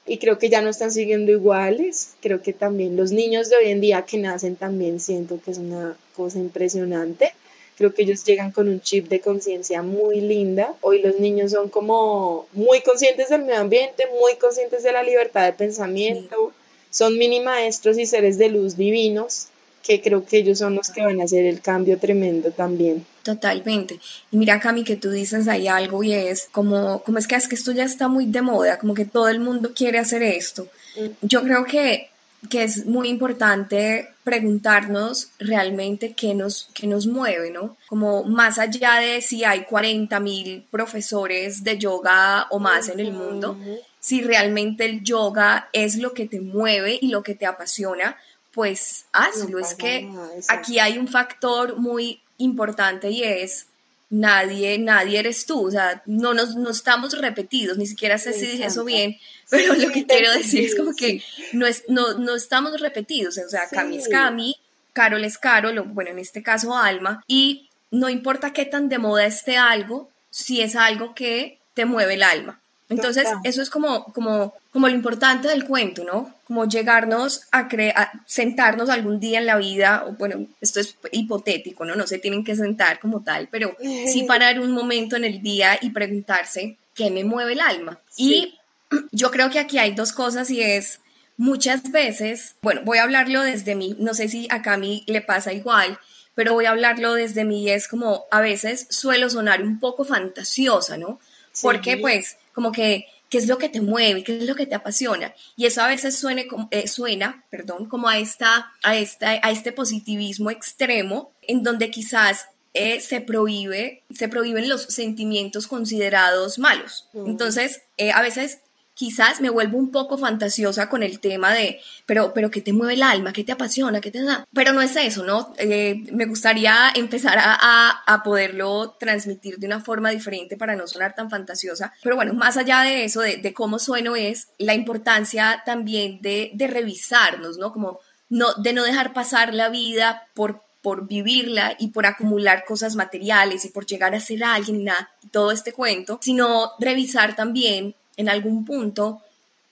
y 0.06 0.18
creo 0.18 0.38
que 0.38 0.50
ya 0.50 0.60
no 0.60 0.68
están 0.68 0.92
siguiendo 0.92 1.32
iguales. 1.32 2.10
Creo 2.20 2.42
que 2.42 2.52
también 2.52 2.96
los 2.96 3.10
niños 3.10 3.48
de 3.48 3.56
hoy 3.56 3.70
en 3.70 3.80
día 3.80 4.02
que 4.02 4.18
nacen 4.18 4.56
también 4.56 5.00
siento 5.00 5.40
que 5.42 5.50
es 5.50 5.58
una 5.58 5.96
cosa 6.14 6.38
impresionante. 6.38 7.32
Creo 7.76 7.94
que 7.94 8.02
ellos 8.02 8.22
llegan 8.24 8.52
con 8.52 8.68
un 8.68 8.80
chip 8.80 9.08
de 9.08 9.20
conciencia 9.20 9.82
muy 9.82 10.20
linda. 10.20 10.74
Hoy 10.82 11.00
los 11.00 11.18
niños 11.18 11.52
son 11.52 11.70
como 11.70 12.46
muy 12.52 12.82
conscientes 12.82 13.30
del 13.30 13.44
medio 13.44 13.60
ambiente, 13.60 14.04
muy 14.20 14.36
conscientes 14.36 14.82
de 14.82 14.92
la 14.92 15.02
libertad 15.02 15.46
de 15.46 15.54
pensamiento. 15.54 16.52
Son 16.90 17.16
mini 17.18 17.40
maestros 17.40 17.98
y 17.98 18.04
seres 18.04 18.36
de 18.36 18.50
luz 18.50 18.76
divinos 18.76 19.48
que 19.84 20.00
creo 20.00 20.24
que 20.24 20.38
ellos 20.38 20.58
son 20.58 20.74
los 20.76 20.88
que 20.88 21.02
van 21.02 21.20
a 21.20 21.24
hacer 21.24 21.44
el 21.44 21.60
cambio 21.60 21.98
tremendo 21.98 22.50
también. 22.50 23.04
Totalmente. 23.22 24.00
Y 24.30 24.36
mira, 24.38 24.58
Cami, 24.58 24.82
que 24.82 24.96
tú 24.96 25.10
dices 25.10 25.46
ahí 25.46 25.68
algo 25.68 26.02
y 26.02 26.14
es 26.14 26.48
como, 26.50 27.02
como 27.02 27.18
es 27.18 27.26
que 27.26 27.34
es 27.34 27.48
que 27.48 27.54
esto 27.54 27.72
ya 27.72 27.84
está 27.84 28.08
muy 28.08 28.26
de 28.26 28.40
moda, 28.40 28.78
como 28.78 28.94
que 28.94 29.04
todo 29.04 29.28
el 29.28 29.40
mundo 29.40 29.72
quiere 29.74 29.98
hacer 29.98 30.22
esto. 30.22 30.66
Mm. 30.96 31.26
Yo 31.26 31.42
creo 31.42 31.64
que, 31.66 32.08
que 32.48 32.62
es 32.62 32.86
muy 32.86 33.08
importante 33.08 34.08
preguntarnos 34.24 35.28
realmente 35.38 36.14
qué 36.14 36.34
nos, 36.34 36.70
qué 36.72 36.86
nos 36.86 37.06
mueve, 37.06 37.50
¿no? 37.50 37.76
Como 37.86 38.24
más 38.24 38.58
allá 38.58 39.00
de 39.00 39.20
si 39.20 39.44
hay 39.44 39.64
40 39.64 40.18
mil 40.20 40.64
profesores 40.70 41.62
de 41.62 41.76
yoga 41.76 42.46
o 42.50 42.58
más 42.58 42.88
en 42.88 43.00
el 43.00 43.12
mundo, 43.12 43.58
si 44.00 44.22
realmente 44.22 44.86
el 44.86 45.02
yoga 45.02 45.68
es 45.72 45.96
lo 45.96 46.14
que 46.14 46.26
te 46.26 46.40
mueve 46.40 46.98
y 47.00 47.08
lo 47.08 47.22
que 47.22 47.34
te 47.34 47.44
apasiona, 47.46 48.16
pues 48.54 49.06
hazlo. 49.12 49.58
es 49.58 49.74
que 49.74 50.08
aquí 50.48 50.78
hay 50.78 50.96
un 50.96 51.08
factor 51.08 51.76
muy 51.76 52.22
importante 52.38 53.10
y 53.10 53.22
es 53.22 53.66
nadie, 54.10 54.78
nadie 54.78 55.18
eres 55.18 55.44
tú, 55.44 55.66
o 55.66 55.70
sea, 55.70 56.02
no 56.06 56.34
nos 56.34 56.54
no 56.54 56.70
estamos 56.70 57.18
repetidos, 57.18 57.78
ni 57.78 57.86
siquiera 57.86 58.16
sé 58.16 58.32
si 58.32 58.46
dije 58.46 58.66
eso 58.66 58.84
bien, 58.84 59.18
pero 59.50 59.74
lo 59.74 59.90
que 59.90 60.06
quiero 60.06 60.32
decir 60.32 60.64
es 60.64 60.76
como 60.76 60.94
que 60.94 61.22
no, 61.52 61.66
es, 61.66 61.84
no, 61.88 62.14
no 62.14 62.36
estamos 62.36 62.80
repetidos, 62.80 63.38
o 63.38 63.48
sea, 63.48 63.68
Cami 63.68 63.96
es 63.96 64.08
Cami, 64.08 64.56
Carol 64.92 65.24
es 65.24 65.36
Carol, 65.36 65.80
bueno, 65.88 66.10
en 66.10 66.20
este 66.20 66.42
caso 66.42 66.76
Alma, 66.76 67.24
y 67.26 67.68
no 67.90 68.08
importa 68.08 68.52
qué 68.52 68.64
tan 68.66 68.88
de 68.88 68.98
moda 68.98 69.26
esté 69.26 69.56
algo, 69.56 70.10
si 70.30 70.60
es 70.60 70.76
algo 70.76 71.14
que 71.14 71.58
te 71.74 71.84
mueve 71.84 72.14
el 72.14 72.22
alma. 72.22 72.60
Entonces, 72.90 73.26
eso 73.44 73.62
es 73.62 73.70
como, 73.70 74.04
como, 74.12 74.52
como 74.70 74.88
lo 74.88 74.94
importante 74.94 75.48
del 75.48 75.64
cuento, 75.64 76.04
¿no? 76.04 76.34
Como 76.44 76.66
llegarnos 76.68 77.42
a, 77.50 77.60
a 77.60 78.12
sentarnos 78.26 78.90
algún 78.90 79.20
día 79.20 79.38
en 79.38 79.46
la 79.46 79.56
vida, 79.56 80.04
o 80.06 80.12
bueno, 80.12 80.46
esto 80.60 80.80
es 80.80 80.96
hipotético, 81.10 81.86
¿no? 81.86 81.94
No 81.96 82.06
se 82.06 82.18
tienen 82.18 82.44
que 82.44 82.54
sentar 82.54 83.00
como 83.00 83.22
tal, 83.22 83.48
pero 83.50 83.74
sí 83.80 84.24
parar 84.28 84.60
un 84.60 84.72
momento 84.72 85.16
en 85.16 85.24
el 85.24 85.40
día 85.40 85.78
y 85.80 85.90
preguntarse, 85.90 86.76
¿qué 86.94 87.10
me 87.10 87.24
mueve 87.24 87.54
el 87.54 87.60
alma? 87.60 88.00
Y 88.16 88.58
yo 89.12 89.30
creo 89.30 89.48
que 89.48 89.60
aquí 89.60 89.78
hay 89.78 89.94
dos 89.94 90.12
cosas 90.12 90.50
y 90.50 90.60
es, 90.60 91.00
muchas 91.38 91.90
veces, 91.90 92.56
bueno, 92.60 92.82
voy 92.84 92.98
a 92.98 93.04
hablarlo 93.04 93.40
desde 93.42 93.74
mí, 93.74 93.96
no 93.98 94.12
sé 94.12 94.28
si 94.28 94.46
acá 94.50 94.74
a 94.74 94.78
mí 94.78 95.04
le 95.06 95.22
pasa 95.22 95.54
igual, 95.54 95.98
pero 96.34 96.52
voy 96.52 96.66
a 96.66 96.70
hablarlo 96.70 97.14
desde 97.14 97.44
mí 97.44 97.62
y 97.62 97.70
es 97.70 97.88
como, 97.88 98.24
a 98.30 98.40
veces 98.40 98.86
suelo 98.90 99.30
sonar 99.30 99.62
un 99.62 99.80
poco 99.80 100.04
fantasiosa, 100.04 100.98
¿no? 100.98 101.18
Porque 101.62 101.96
pues 101.96 102.36
como 102.54 102.72
que 102.72 103.06
qué 103.28 103.38
es 103.38 103.48
lo 103.48 103.58
que 103.58 103.68
te 103.68 103.80
mueve, 103.80 104.22
qué 104.22 104.36
es 104.38 104.44
lo 104.44 104.54
que 104.54 104.66
te 104.66 104.74
apasiona. 104.74 105.34
Y 105.56 105.66
eso 105.66 105.82
a 105.82 105.88
veces 105.88 106.16
suene, 106.16 106.46
eh, 106.70 106.86
suena 106.88 107.44
perdón, 107.50 107.86
como 107.86 108.08
a, 108.08 108.18
esta, 108.18 108.72
a, 108.82 108.96
esta, 108.96 109.40
a 109.42 109.50
este 109.50 109.72
positivismo 109.72 110.50
extremo 110.50 111.32
en 111.42 111.62
donde 111.62 111.90
quizás 111.90 112.46
eh, 112.74 113.00
se 113.00 113.20
prohíbe, 113.20 114.02
se 114.12 114.28
prohíben 114.28 114.68
los 114.68 114.82
sentimientos 114.82 115.66
considerados 115.66 116.58
malos. 116.58 117.08
Entonces, 117.14 117.82
eh, 117.98 118.10
a 118.10 118.20
veces 118.20 118.60
quizás 118.94 119.40
me 119.40 119.50
vuelvo 119.50 119.76
un 119.76 119.90
poco 119.90 120.16
fantasiosa 120.16 120.88
con 120.88 121.02
el 121.02 121.20
tema 121.20 121.52
de, 121.52 121.80
pero, 122.06 122.32
pero 122.32 122.50
¿qué 122.50 122.60
te 122.60 122.72
mueve 122.72 122.94
el 122.94 123.02
alma? 123.02 123.32
¿Qué 123.32 123.44
te 123.44 123.52
apasiona? 123.52 124.00
¿Qué 124.00 124.10
te 124.10 124.22
da? 124.22 124.46
Pero 124.52 124.72
no 124.72 124.80
es 124.80 124.96
eso, 124.96 125.24
¿no? 125.24 125.52
Eh, 125.58 126.04
me 126.12 126.26
gustaría 126.26 126.90
empezar 126.94 127.38
a, 127.38 127.90
a, 128.06 128.22
poderlo 128.22 128.96
transmitir 128.98 129.58
de 129.58 129.66
una 129.66 129.80
forma 129.80 130.10
diferente 130.10 130.56
para 130.56 130.76
no 130.76 130.86
sonar 130.86 131.14
tan 131.14 131.28
fantasiosa. 131.28 131.92
Pero 132.02 132.16
bueno, 132.16 132.32
más 132.34 132.56
allá 132.56 132.82
de 132.82 133.04
eso, 133.04 133.20
de, 133.20 133.36
de 133.36 133.52
cómo 133.52 133.78
sueno, 133.78 134.16
es 134.16 134.48
la 134.58 134.74
importancia 134.74 135.62
también 135.66 136.20
de, 136.22 136.52
de 136.54 136.66
revisarnos, 136.68 137.58
¿no? 137.58 137.72
Como 137.72 137.98
no, 138.30 138.54
de 138.54 138.72
no 138.72 138.84
dejar 138.84 139.12
pasar 139.12 139.52
la 139.52 139.68
vida 139.68 140.28
por 140.34 140.62
por 140.84 141.08
vivirla 141.08 141.76
y 141.78 141.88
por 141.88 142.04
acumular 142.04 142.66
cosas 142.66 142.94
materiales 142.94 143.64
y 143.64 143.70
por 143.70 143.86
llegar 143.86 144.14
a 144.14 144.20
ser 144.20 144.44
alguien 144.44 144.82
y 144.82 144.84
nada, 144.84 145.10
todo 145.32 145.50
este 145.50 145.72
cuento, 145.72 146.18
sino 146.20 146.72
revisar 146.78 147.34
también 147.34 147.96
en 148.16 148.28
algún 148.28 148.64
punto 148.64 149.22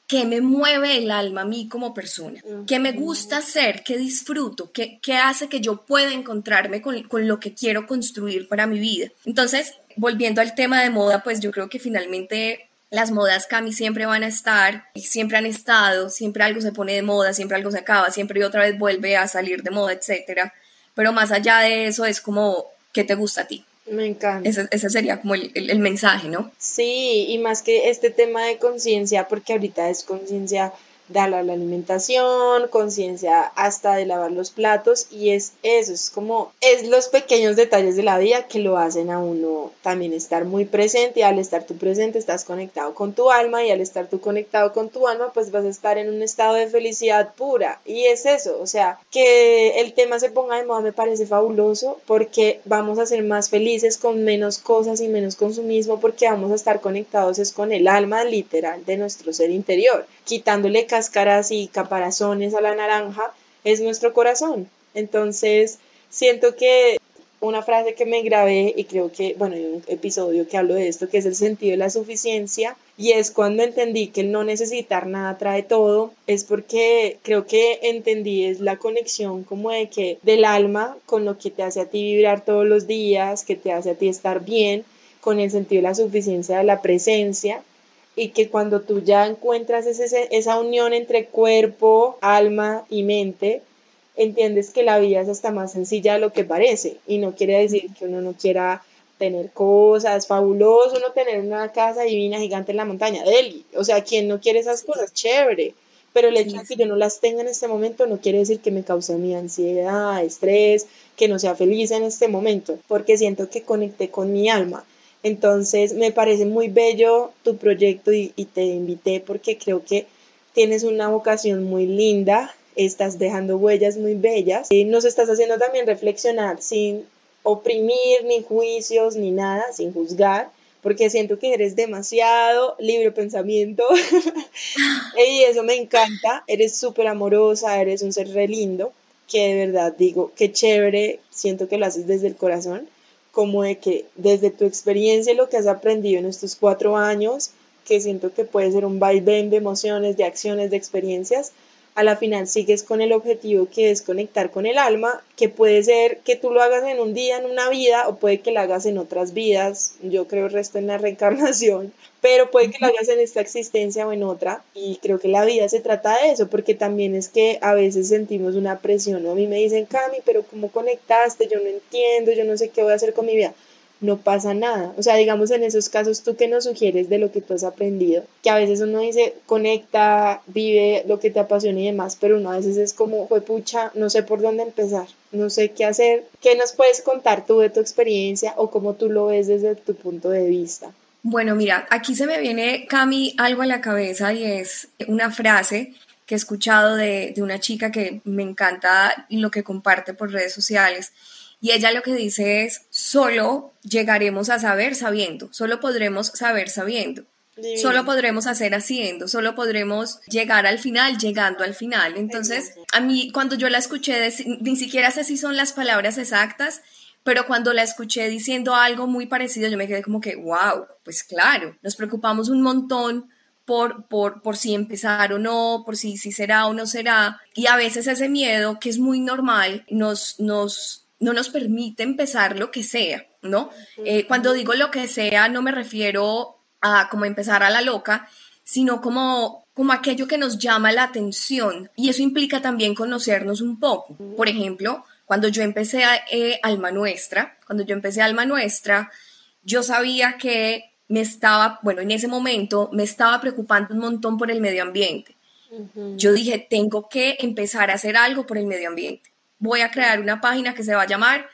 qué 0.06 0.24
me 0.26 0.42
mueve 0.42 0.98
el 0.98 1.10
alma 1.10 1.40
a 1.40 1.46
mí 1.46 1.68
como 1.68 1.94
persona, 1.94 2.38
qué 2.66 2.78
me 2.78 2.92
gusta 2.92 3.38
hacer, 3.38 3.82
qué 3.82 3.96
disfruto, 3.96 4.70
qué, 4.70 4.98
qué 5.00 5.16
hace 5.16 5.48
que 5.48 5.60
yo 5.60 5.78
pueda 5.86 6.12
encontrarme 6.12 6.82
con, 6.82 7.02
con, 7.04 7.26
lo 7.26 7.40
que 7.40 7.54
quiero 7.54 7.86
construir 7.86 8.46
para 8.46 8.66
mi 8.66 8.78
vida. 8.78 9.08
Entonces, 9.24 9.74
volviendo 9.96 10.42
al 10.42 10.54
tema 10.54 10.82
de 10.82 10.90
moda, 10.90 11.22
pues 11.22 11.40
yo 11.40 11.50
creo 11.50 11.70
que 11.70 11.78
finalmente 11.78 12.68
las 12.90 13.10
modas 13.10 13.46
Cami 13.46 13.72
siempre 13.72 14.04
van 14.04 14.22
a 14.22 14.26
estar 14.26 14.84
y 14.92 15.00
siempre 15.00 15.38
han 15.38 15.46
estado, 15.46 16.10
siempre 16.10 16.44
algo 16.44 16.60
se 16.60 16.72
pone 16.72 16.92
de 16.92 17.00
moda, 17.00 17.32
siempre 17.32 17.56
algo 17.56 17.70
se 17.70 17.78
acaba, 17.78 18.10
siempre 18.10 18.40
y 18.40 18.42
otra 18.42 18.64
vez 18.64 18.78
vuelve 18.78 19.16
a 19.16 19.26
salir 19.28 19.62
de 19.62 19.70
moda, 19.70 19.94
etcétera. 19.94 20.52
Pero 20.94 21.14
más 21.14 21.32
allá 21.32 21.60
de 21.60 21.86
eso 21.86 22.04
es 22.04 22.20
como, 22.20 22.66
¿qué 22.92 23.02
te 23.02 23.14
gusta 23.14 23.40
a 23.40 23.46
ti? 23.46 23.64
Me 23.90 24.06
encanta. 24.06 24.48
Ese, 24.48 24.90
sería 24.90 25.20
como 25.20 25.34
el, 25.34 25.50
el, 25.54 25.78
mensaje, 25.80 26.28
¿no? 26.28 26.52
Sí, 26.58 27.26
y 27.28 27.38
más 27.38 27.62
que 27.62 27.90
este 27.90 28.10
tema 28.10 28.44
de 28.44 28.58
conciencia, 28.58 29.26
porque 29.28 29.54
ahorita 29.54 29.90
es 29.90 30.04
conciencia 30.04 30.72
de 31.08 31.28
la 31.28 31.38
alimentación, 31.38 32.68
conciencia 32.68 33.42
hasta 33.54 33.94
de 33.94 34.06
lavar 34.06 34.32
los 34.32 34.50
platos 34.50 35.06
y 35.10 35.30
es 35.30 35.52
eso, 35.62 35.92
es 35.92 36.10
como, 36.10 36.52
es 36.60 36.88
los 36.88 37.08
pequeños 37.08 37.56
detalles 37.56 37.96
de 37.96 38.02
la 38.02 38.18
vida 38.18 38.46
que 38.48 38.58
lo 38.58 38.78
hacen 38.78 39.10
a 39.10 39.18
uno 39.18 39.72
también 39.82 40.12
estar 40.12 40.44
muy 40.44 40.64
presente 40.64 41.20
y 41.20 41.22
al 41.22 41.38
estar 41.38 41.64
tú 41.64 41.76
presente 41.76 42.18
estás 42.18 42.44
conectado 42.44 42.94
con 42.94 43.12
tu 43.12 43.30
alma 43.30 43.64
y 43.64 43.70
al 43.70 43.80
estar 43.80 44.06
tú 44.06 44.20
conectado 44.20 44.72
con 44.72 44.88
tu 44.88 45.08
alma 45.08 45.32
pues 45.32 45.50
vas 45.50 45.64
a 45.64 45.68
estar 45.68 45.98
en 45.98 46.08
un 46.08 46.22
estado 46.22 46.54
de 46.54 46.68
felicidad 46.68 47.34
pura 47.34 47.80
y 47.84 48.04
es 48.04 48.26
eso, 48.26 48.58
o 48.60 48.66
sea, 48.66 48.98
que 49.10 49.80
el 49.80 49.92
tema 49.92 50.18
se 50.18 50.30
ponga 50.30 50.56
de 50.56 50.64
moda 50.64 50.80
me 50.80 50.92
parece 50.92 51.26
fabuloso 51.26 52.00
porque 52.06 52.60
vamos 52.64 52.98
a 52.98 53.06
ser 53.06 53.22
más 53.22 53.50
felices 53.50 53.98
con 53.98 54.24
menos 54.24 54.58
cosas 54.58 55.00
y 55.00 55.08
menos 55.08 55.36
consumismo 55.36 56.00
porque 56.00 56.28
vamos 56.28 56.50
a 56.52 56.56
estar 56.56 56.80
conectados 56.80 57.38
es 57.38 57.52
con 57.52 57.72
el 57.72 57.88
alma 57.88 58.24
literal 58.24 58.84
de 58.84 58.96
nuestro 58.96 59.32
ser 59.32 59.50
interior, 59.50 60.06
quitándole 60.24 60.86
cáscaras 60.92 61.50
y 61.52 61.68
caparazones 61.68 62.52
a 62.54 62.60
la 62.60 62.74
naranja 62.74 63.32
es 63.64 63.80
nuestro 63.80 64.12
corazón. 64.12 64.68
Entonces, 64.92 65.78
siento 66.10 66.54
que 66.54 66.98
una 67.40 67.62
frase 67.62 67.94
que 67.94 68.04
me 68.04 68.20
grabé 68.20 68.74
y 68.76 68.84
creo 68.84 69.10
que, 69.10 69.34
bueno, 69.38 69.56
hay 69.56 69.64
un 69.64 69.82
episodio 69.86 70.46
que 70.46 70.58
hablo 70.58 70.74
de 70.74 70.88
esto, 70.88 71.08
que 71.08 71.16
es 71.16 71.24
el 71.24 71.34
sentido 71.34 71.70
de 71.70 71.78
la 71.78 71.88
suficiencia, 71.88 72.76
y 72.98 73.12
es 73.12 73.30
cuando 73.30 73.62
entendí 73.62 74.08
que 74.08 74.22
no 74.22 74.44
necesitar 74.44 75.06
nada 75.06 75.38
trae 75.38 75.62
todo, 75.62 76.12
es 76.26 76.44
porque 76.44 77.16
creo 77.22 77.46
que 77.46 77.78
entendí 77.84 78.44
es 78.44 78.60
la 78.60 78.76
conexión 78.76 79.44
como 79.44 79.70
de 79.70 79.88
que 79.88 80.18
del 80.22 80.44
alma 80.44 80.98
con 81.06 81.24
lo 81.24 81.38
que 81.38 81.50
te 81.50 81.62
hace 81.62 81.80
a 81.80 81.86
ti 81.86 82.02
vibrar 82.02 82.44
todos 82.44 82.66
los 82.66 82.86
días, 82.86 83.44
que 83.44 83.56
te 83.56 83.72
hace 83.72 83.92
a 83.92 83.94
ti 83.94 84.08
estar 84.08 84.44
bien, 84.44 84.84
con 85.22 85.40
el 85.40 85.50
sentido 85.50 85.80
de 85.80 85.88
la 85.88 85.94
suficiencia 85.94 86.58
de 86.58 86.64
la 86.64 86.82
presencia, 86.82 87.62
y 88.14 88.28
que 88.28 88.48
cuando 88.48 88.80
tú 88.80 89.02
ya 89.02 89.26
encuentras 89.26 89.86
ese, 89.86 90.28
esa 90.30 90.58
unión 90.58 90.92
entre 90.92 91.26
cuerpo, 91.26 92.18
alma 92.20 92.84
y 92.90 93.02
mente, 93.02 93.62
entiendes 94.16 94.70
que 94.70 94.82
la 94.82 94.98
vida 94.98 95.20
es 95.20 95.28
hasta 95.28 95.50
más 95.50 95.72
sencilla 95.72 96.14
de 96.14 96.20
lo 96.20 96.32
que 96.32 96.44
parece. 96.44 96.98
Y 97.06 97.18
no 97.18 97.34
quiere 97.34 97.58
decir 97.58 97.90
que 97.98 98.04
uno 98.04 98.20
no 98.20 98.34
quiera 98.34 98.82
tener 99.18 99.50
cosas, 99.52 100.26
fabuloso 100.26 100.96
uno 100.96 101.12
tener 101.12 101.40
una 101.40 101.70
casa 101.70 102.02
divina 102.02 102.40
gigante 102.40 102.72
en 102.72 102.76
la 102.76 102.84
montaña, 102.84 103.22
Delhi, 103.22 103.64
o 103.76 103.84
sea, 103.84 104.02
quien 104.02 104.26
no 104.26 104.40
quiere 104.40 104.58
esas 104.58 104.82
cosas, 104.82 105.14
chévere, 105.14 105.74
pero 106.12 106.28
el 106.28 106.36
hecho 106.36 106.56
de 106.56 106.64
que 106.64 106.74
yo 106.74 106.86
no 106.86 106.96
las 106.96 107.20
tenga 107.20 107.40
en 107.40 107.46
este 107.46 107.68
momento 107.68 108.06
no 108.06 108.18
quiere 108.18 108.38
decir 108.38 108.58
que 108.58 108.72
me 108.72 108.82
cause 108.82 109.14
mi 109.14 109.34
ansiedad, 109.36 110.24
estrés, 110.24 110.86
que 111.16 111.28
no 111.28 111.38
sea 111.38 111.54
feliz 111.54 111.92
en 111.92 112.02
este 112.02 112.26
momento, 112.26 112.80
porque 112.88 113.16
siento 113.16 113.48
que 113.48 113.62
conecté 113.62 114.08
con 114.08 114.32
mi 114.32 114.48
alma 114.48 114.84
entonces 115.22 115.94
me 115.94 116.10
parece 116.10 116.46
muy 116.46 116.68
bello 116.68 117.30
tu 117.42 117.56
proyecto 117.56 118.12
y, 118.12 118.28
te 118.52 118.64
invité 118.64 119.20
porque 119.20 119.56
creo 119.56 119.84
que 119.84 120.06
tienes 120.52 120.82
una 120.82 121.08
vocación 121.08 121.64
muy 121.64 121.86
linda, 121.86 122.54
estás 122.74 123.18
dejando 123.18 123.56
huellas 123.56 123.96
muy 123.96 124.14
bellas. 124.14 124.68
Y 124.70 124.84
nos 124.84 125.04
estás 125.04 125.28
haciendo 125.28 125.58
también 125.58 125.86
reflexionar 125.86 126.60
sin 126.60 127.04
oprimir 127.42 128.24
ni 128.26 128.42
juicios 128.42 129.16
ni 129.16 129.30
nada, 129.30 129.72
sin 129.72 129.92
juzgar, 129.92 130.50
porque 130.82 131.10
siento 131.10 131.38
que 131.38 131.54
eres 131.54 131.76
demasiado 131.76 132.76
libre 132.78 133.12
pensamiento. 133.12 133.84
Y 135.14 135.42
eso 135.42 135.62
me 135.62 135.76
encanta, 135.76 136.42
eres 136.46 136.76
súper 136.76 137.06
amorosa, 137.06 137.80
eres 137.80 138.02
un 138.02 138.12
ser 138.12 138.28
re 138.32 138.48
lindo, 138.48 138.92
que 139.28 139.48
de 139.48 139.66
verdad 139.66 139.94
digo, 139.96 140.32
qué 140.36 140.50
chévere, 140.50 141.20
siento 141.30 141.68
que 141.68 141.78
lo 141.78 141.86
haces 141.86 142.06
desde 142.06 142.26
el 142.26 142.36
corazón 142.36 142.88
como 143.32 143.62
de 143.62 143.78
que 143.78 144.06
desde 144.14 144.50
tu 144.50 144.64
experiencia 144.64 145.32
y 145.32 145.36
lo 145.36 145.48
que 145.48 145.56
has 145.56 145.66
aprendido 145.66 146.20
en 146.20 146.26
estos 146.26 146.54
cuatro 146.54 146.96
años, 146.96 147.50
que 147.86 148.00
siento 148.00 148.32
que 148.32 148.44
puede 148.44 148.70
ser 148.70 148.84
un 148.84 149.00
vaivén 149.00 149.50
de 149.50 149.56
emociones, 149.56 150.16
de 150.16 150.24
acciones, 150.24 150.70
de 150.70 150.76
experiencias, 150.76 151.52
a 151.94 152.02
la 152.02 152.16
final 152.16 152.46
sigues 152.46 152.82
con 152.82 153.00
el 153.00 153.12
objetivo 153.12 153.68
que 153.70 153.90
es 153.90 154.02
conectar 154.02 154.50
con 154.50 154.66
el 154.66 154.78
alma, 154.78 155.22
que 155.36 155.48
puede 155.48 155.82
ser 155.82 156.18
que 156.18 156.36
tú 156.36 156.50
lo 156.50 156.62
hagas 156.62 156.84
en 156.84 157.00
un 157.00 157.12
día, 157.12 157.38
en 157.38 157.44
una 157.44 157.68
vida, 157.68 158.08
o 158.08 158.16
puede 158.16 158.40
que 158.40 158.50
lo 158.50 158.60
hagas 158.60 158.86
en 158.86 158.98
otras 158.98 159.34
vidas, 159.34 159.96
yo 160.02 160.26
creo 160.26 160.46
el 160.46 160.52
resto 160.52 160.78
en 160.78 160.86
la 160.86 160.98
reencarnación, 160.98 161.92
pero 162.20 162.50
puede 162.50 162.70
que 162.70 162.78
lo 162.80 162.86
hagas 162.86 163.08
en 163.08 163.20
esta 163.20 163.40
existencia 163.40 164.06
o 164.06 164.12
en 164.12 164.22
otra, 164.22 164.64
y 164.74 164.96
creo 165.02 165.18
que 165.18 165.28
la 165.28 165.44
vida 165.44 165.68
se 165.68 165.80
trata 165.80 166.22
de 166.22 166.30
eso, 166.30 166.48
porque 166.48 166.74
también 166.74 167.14
es 167.14 167.28
que 167.28 167.58
a 167.60 167.74
veces 167.74 168.08
sentimos 168.08 168.54
una 168.54 168.78
presión, 168.78 169.26
a 169.26 169.34
mí 169.34 169.46
me 169.46 169.56
dicen, 169.56 169.86
Cami, 169.86 170.18
pero 170.24 170.44
¿cómo 170.44 170.70
conectaste? 170.70 171.48
Yo 171.48 171.60
no 171.60 171.68
entiendo, 171.68 172.32
yo 172.32 172.44
no 172.44 172.56
sé 172.56 172.70
qué 172.70 172.82
voy 172.82 172.92
a 172.92 172.96
hacer 172.96 173.12
con 173.12 173.26
mi 173.26 173.36
vida 173.36 173.54
no 174.02 174.18
pasa 174.18 174.52
nada. 174.52 174.92
O 174.98 175.02
sea, 175.02 175.16
digamos 175.16 175.50
en 175.50 175.62
esos 175.62 175.88
casos, 175.88 176.22
¿tú 176.22 176.36
qué 176.36 176.48
nos 176.48 176.64
sugieres 176.64 177.08
de 177.08 177.18
lo 177.18 177.32
que 177.32 177.40
tú 177.40 177.54
has 177.54 177.64
aprendido? 177.64 178.24
Que 178.42 178.50
a 178.50 178.56
veces 178.56 178.80
uno 178.80 178.98
dice, 178.98 179.34
conecta, 179.46 180.42
vive 180.46 181.04
lo 181.06 181.20
que 181.20 181.30
te 181.30 181.40
apasiona 181.40 181.80
y 181.80 181.86
demás, 181.86 182.18
pero 182.20 182.36
uno 182.36 182.50
a 182.50 182.56
veces 182.56 182.76
es 182.76 182.92
como, 182.92 183.28
fue 183.28 183.40
pucha, 183.40 183.92
no 183.94 184.10
sé 184.10 184.22
por 184.22 184.42
dónde 184.42 184.64
empezar, 184.64 185.06
no 185.30 185.48
sé 185.48 185.70
qué 185.70 185.84
hacer. 185.84 186.24
¿Qué 186.42 186.56
nos 186.56 186.72
puedes 186.72 187.00
contar 187.00 187.46
tú 187.46 187.60
de 187.60 187.70
tu 187.70 187.80
experiencia 187.80 188.54
o 188.56 188.70
cómo 188.70 188.94
tú 188.94 189.08
lo 189.08 189.26
ves 189.26 189.46
desde 189.46 189.76
tu 189.76 189.94
punto 189.94 190.28
de 190.30 190.46
vista? 190.46 190.92
Bueno, 191.22 191.54
mira, 191.54 191.86
aquí 191.88 192.16
se 192.16 192.26
me 192.26 192.40
viene, 192.40 192.86
Cami, 192.88 193.34
algo 193.38 193.62
a 193.62 193.66
la 193.66 193.80
cabeza 193.80 194.32
y 194.32 194.42
es 194.42 194.88
una 195.06 195.30
frase 195.30 195.94
que 196.26 196.34
he 196.34 196.36
escuchado 196.36 196.96
de, 196.96 197.32
de 197.36 197.42
una 197.42 197.60
chica 197.60 197.92
que 197.92 198.20
me 198.24 198.42
encanta 198.42 199.26
lo 199.30 199.52
que 199.52 199.62
comparte 199.62 200.14
por 200.14 200.32
redes 200.32 200.52
sociales 200.52 201.12
y 201.62 201.70
ella 201.70 201.92
lo 201.92 202.02
que 202.02 202.12
dice 202.14 202.64
es, 202.64 202.82
solo 202.90 203.72
llegaremos 203.82 204.50
a 204.50 204.58
saber 204.58 204.96
sabiendo, 204.96 205.48
solo 205.52 205.80
podremos 205.80 206.26
saber 206.26 206.68
sabiendo. 206.68 207.24
Solo 207.80 208.06
podremos 208.06 208.46
hacer 208.46 208.74
haciendo, 208.74 209.28
solo 209.28 209.54
podremos 209.54 210.20
llegar 210.22 210.66
al 210.66 210.78
final, 210.78 211.18
llegando 211.18 211.64
al 211.64 211.74
final. 211.74 212.16
Entonces, 212.16 212.72
a 212.92 213.00
mí 213.00 213.30
cuando 213.30 213.56
yo 213.56 213.68
la 213.68 213.76
escuché, 213.76 214.32
ni 214.60 214.74
siquiera 214.74 215.10
sé 215.10 215.22
si 215.22 215.36
son 215.36 215.54
las 215.54 215.72
palabras 215.72 216.16
exactas, 216.16 216.80
pero 217.24 217.46
cuando 217.46 217.72
la 217.74 217.82
escuché 217.82 218.28
diciendo 218.28 218.74
algo 218.74 219.06
muy 219.06 219.26
parecido, 219.26 219.68
yo 219.68 219.76
me 219.76 219.86
quedé 219.86 220.02
como 220.02 220.20
que, 220.20 220.34
wow, 220.34 220.86
pues 221.04 221.22
claro, 221.22 221.76
nos 221.82 221.94
preocupamos 221.94 222.48
un 222.48 222.62
montón 222.62 223.28
por, 223.64 224.06
por, 224.08 224.42
por 224.42 224.56
si 224.56 224.74
empezar 224.74 225.32
o 225.32 225.38
no, 225.38 225.82
por 225.84 225.96
si, 225.96 226.16
si 226.16 226.32
será 226.32 226.66
o 226.66 226.72
no 226.72 226.86
será. 226.86 227.40
Y 227.54 227.66
a 227.66 227.76
veces 227.76 228.06
ese 228.06 228.28
miedo, 228.28 228.80
que 228.80 228.88
es 228.88 228.98
muy 228.98 229.20
normal, 229.20 229.84
nos, 229.88 230.40
nos, 230.40 231.01
no 231.22 231.32
nos 231.32 231.50
permite 231.50 232.02
empezar 232.02 232.58
lo 232.58 232.72
que 232.72 232.82
sea, 232.82 233.24
¿no? 233.42 233.70
Eh, 234.04 234.26
cuando 234.26 234.52
digo 234.52 234.74
lo 234.74 234.90
que 234.90 235.06
sea, 235.06 235.48
no 235.48 235.62
me 235.62 235.70
refiero 235.70 236.58
a 236.80 237.08
como 237.08 237.24
empezar 237.24 237.62
a 237.62 237.70
la 237.70 237.80
loca, 237.80 238.28
sino 238.64 239.00
como, 239.00 239.64
como 239.72 239.92
aquello 239.92 240.26
que 240.26 240.36
nos 240.36 240.58
llama 240.58 240.90
la 240.90 241.04
atención. 241.04 241.90
Y 241.94 242.08
eso 242.08 242.22
implica 242.22 242.60
también 242.60 242.96
conocernos 242.96 243.60
un 243.60 243.78
poco. 243.78 244.16
Por 244.36 244.48
ejemplo, 244.48 245.04
cuando 245.24 245.46
yo 245.46 245.62
empecé 245.62 246.02
a, 246.02 246.16
eh, 246.28 246.58
Alma 246.60 246.90
Nuestra, 246.90 247.56
cuando 247.66 247.84
yo 247.84 247.94
empecé 247.94 248.20
Alma 248.20 248.44
Nuestra, 248.44 249.08
yo 249.62 249.84
sabía 249.84 250.38
que 250.38 250.90
me 251.06 251.20
estaba, 251.20 251.78
bueno, 251.84 252.00
en 252.00 252.10
ese 252.10 252.26
momento 252.26 252.90
me 252.92 253.04
estaba 253.04 253.40
preocupando 253.40 253.94
un 253.94 254.00
montón 254.00 254.36
por 254.36 254.50
el 254.50 254.60
medio 254.60 254.82
ambiente. 254.82 255.36
Yo 256.16 256.32
dije, 256.32 256.66
tengo 256.68 257.08
que 257.08 257.36
empezar 257.38 257.90
a 257.90 257.94
hacer 257.94 258.16
algo 258.16 258.44
por 258.44 258.58
el 258.58 258.66
medio 258.66 258.88
ambiente 258.88 259.31
voy 259.62 259.80
a 259.80 259.90
crear 259.90 260.20
una 260.20 260.40
página 260.40 260.74
que 260.74 260.82
se 260.82 260.94
va 260.94 261.02
a 261.02 261.06
llamar, 261.06 261.48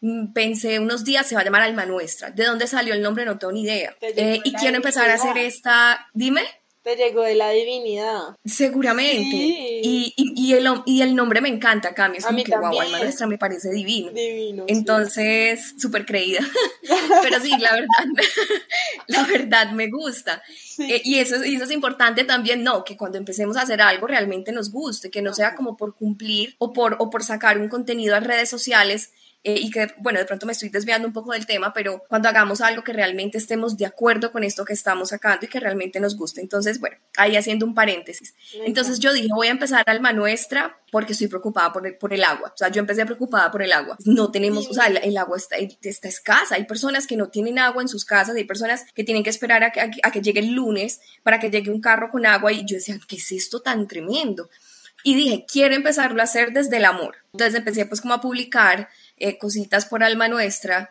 mm, 0.00 0.32
pensé 0.32 0.78
unos 0.78 1.04
días, 1.04 1.26
se 1.26 1.34
va 1.34 1.42
a 1.42 1.44
llamar 1.44 1.62
Alma 1.62 1.84
Nuestra. 1.84 2.30
¿De 2.30 2.44
dónde 2.44 2.66
salió 2.66 2.94
el 2.94 3.02
nombre? 3.02 3.26
No 3.26 3.38
tengo 3.38 3.52
ni 3.52 3.62
idea. 3.62 3.94
Eh, 4.00 4.40
y 4.42 4.52
quiero 4.54 4.76
empezar 4.76 5.10
a 5.10 5.14
hacer 5.14 5.36
esta, 5.36 6.08
dime. 6.14 6.42
Te 6.82 6.96
llegó 6.96 7.22
de 7.22 7.34
la 7.34 7.50
divinidad. 7.50 8.36
Seguramente. 8.44 9.36
Y, 9.36 10.14
y, 10.16 10.54
el, 10.54 10.66
y 10.86 11.02
el 11.02 11.14
nombre 11.14 11.42
me 11.42 11.50
encanta, 11.50 11.94
cambio. 11.94 12.18
Es 12.18 12.26
como 12.26 12.42
que 12.42 12.56
guau, 12.56 12.80
Alma 12.80 13.00
Nuestra 13.00 13.26
me 13.26 13.36
parece 13.36 13.70
divino. 13.70 14.12
Divino. 14.12 14.64
Entonces, 14.66 15.74
súper 15.78 16.06
creída. 16.06 16.40
Pero 17.22 17.40
sí, 17.40 17.50
la 17.58 17.72
verdad, 17.72 18.24
la 19.08 19.24
verdad 19.24 19.72
me 19.72 19.90
gusta. 19.90 20.42
Eh, 20.78 21.02
y, 21.04 21.18
eso, 21.18 21.44
y 21.44 21.56
eso 21.56 21.64
es 21.64 21.70
importante 21.70 22.24
también, 22.24 22.64
no, 22.64 22.82
que 22.82 22.96
cuando 22.96 23.18
empecemos 23.18 23.58
a 23.58 23.62
hacer 23.62 23.82
algo 23.82 24.06
realmente 24.06 24.50
nos 24.50 24.70
guste, 24.70 25.10
que 25.10 25.20
no 25.20 25.34
sea 25.34 25.54
como 25.54 25.76
por 25.76 25.94
cumplir 25.94 26.54
o 26.58 26.72
por, 26.72 26.96
o 26.98 27.10
por 27.10 27.24
sacar 27.24 27.58
un 27.58 27.68
contenido 27.68 28.16
a 28.16 28.20
redes 28.20 28.48
sociales 28.48 29.12
eh, 29.42 29.54
y 29.58 29.70
que, 29.70 29.88
bueno, 29.96 30.18
de 30.18 30.26
pronto 30.26 30.44
me 30.44 30.52
estoy 30.52 30.68
desviando 30.68 31.08
un 31.08 31.14
poco 31.14 31.32
del 31.32 31.46
tema, 31.46 31.72
pero 31.72 32.04
cuando 32.08 32.28
hagamos 32.28 32.60
algo 32.60 32.84
que 32.84 32.92
realmente 32.92 33.38
estemos 33.38 33.78
de 33.78 33.86
acuerdo 33.86 34.32
con 34.32 34.44
esto 34.44 34.66
que 34.66 34.74
estamos 34.74 35.08
sacando 35.08 35.46
y 35.46 35.48
que 35.48 35.58
realmente 35.58 35.98
nos 35.98 36.14
guste. 36.14 36.42
Entonces, 36.42 36.78
bueno, 36.78 36.98
ahí 37.16 37.36
haciendo 37.36 37.64
un 37.64 37.74
paréntesis. 37.74 38.34
Entonces 38.66 38.98
yo 38.98 39.14
dije, 39.14 39.28
voy 39.34 39.46
a 39.46 39.52
empezar 39.52 39.82
Alma 39.86 40.12
Nuestra 40.12 40.78
porque 40.92 41.14
estoy 41.14 41.28
preocupada 41.28 41.72
por 41.72 41.86
el, 41.86 41.96
por 41.96 42.12
el 42.12 42.22
agua. 42.22 42.52
O 42.54 42.56
sea, 42.56 42.68
yo 42.68 42.80
empecé 42.80 43.06
preocupada 43.06 43.50
por 43.50 43.62
el 43.62 43.72
agua. 43.72 43.96
No 44.04 44.30
tenemos, 44.30 44.68
o 44.68 44.74
sea, 44.74 44.88
el, 44.88 45.16
agua 45.16 45.38
está, 45.38 45.56
está, 45.56 46.08
escasa. 46.08 46.56
Hay 46.56 46.64
personas 46.64 47.06
que 47.06 47.16
no 47.16 47.28
tienen 47.30 47.58
agua 47.58 47.80
en 47.80 47.88
sus 47.88 48.04
casas, 48.04 48.36
hay 48.36 48.44
personas 48.44 48.84
que 48.94 49.04
tienen 49.04 49.22
que 49.22 49.30
esperar 49.30 49.64
a 49.64 49.72
que, 49.72 49.80
a 49.80 50.10
que 50.10 50.20
llegue 50.20 50.40
el 50.40 50.52
lunes 50.52 51.00
para 51.22 51.40
que 51.40 51.50
llegue 51.50 51.70
un 51.70 51.80
carro 51.80 52.10
con 52.10 52.26
agua 52.26 52.52
y 52.52 52.66
yo 52.66 52.76
decía, 52.76 52.98
¿qué 53.08 53.16
es 53.16 53.32
esto 53.32 53.60
tan 53.60 53.88
tremendo? 53.88 54.50
Y 55.02 55.14
dije, 55.14 55.46
quiero 55.50 55.74
empezarlo 55.74 56.20
a 56.20 56.24
hacer 56.24 56.52
desde 56.52 56.76
el 56.76 56.84
amor. 56.84 57.16
Entonces 57.32 57.54
empecé 57.54 57.86
pues 57.86 58.00
como 58.00 58.14
a 58.14 58.20
publicar 58.20 58.88
eh, 59.20 59.38
cositas 59.38 59.86
por 59.86 60.02
alma 60.02 60.28
nuestra. 60.28 60.90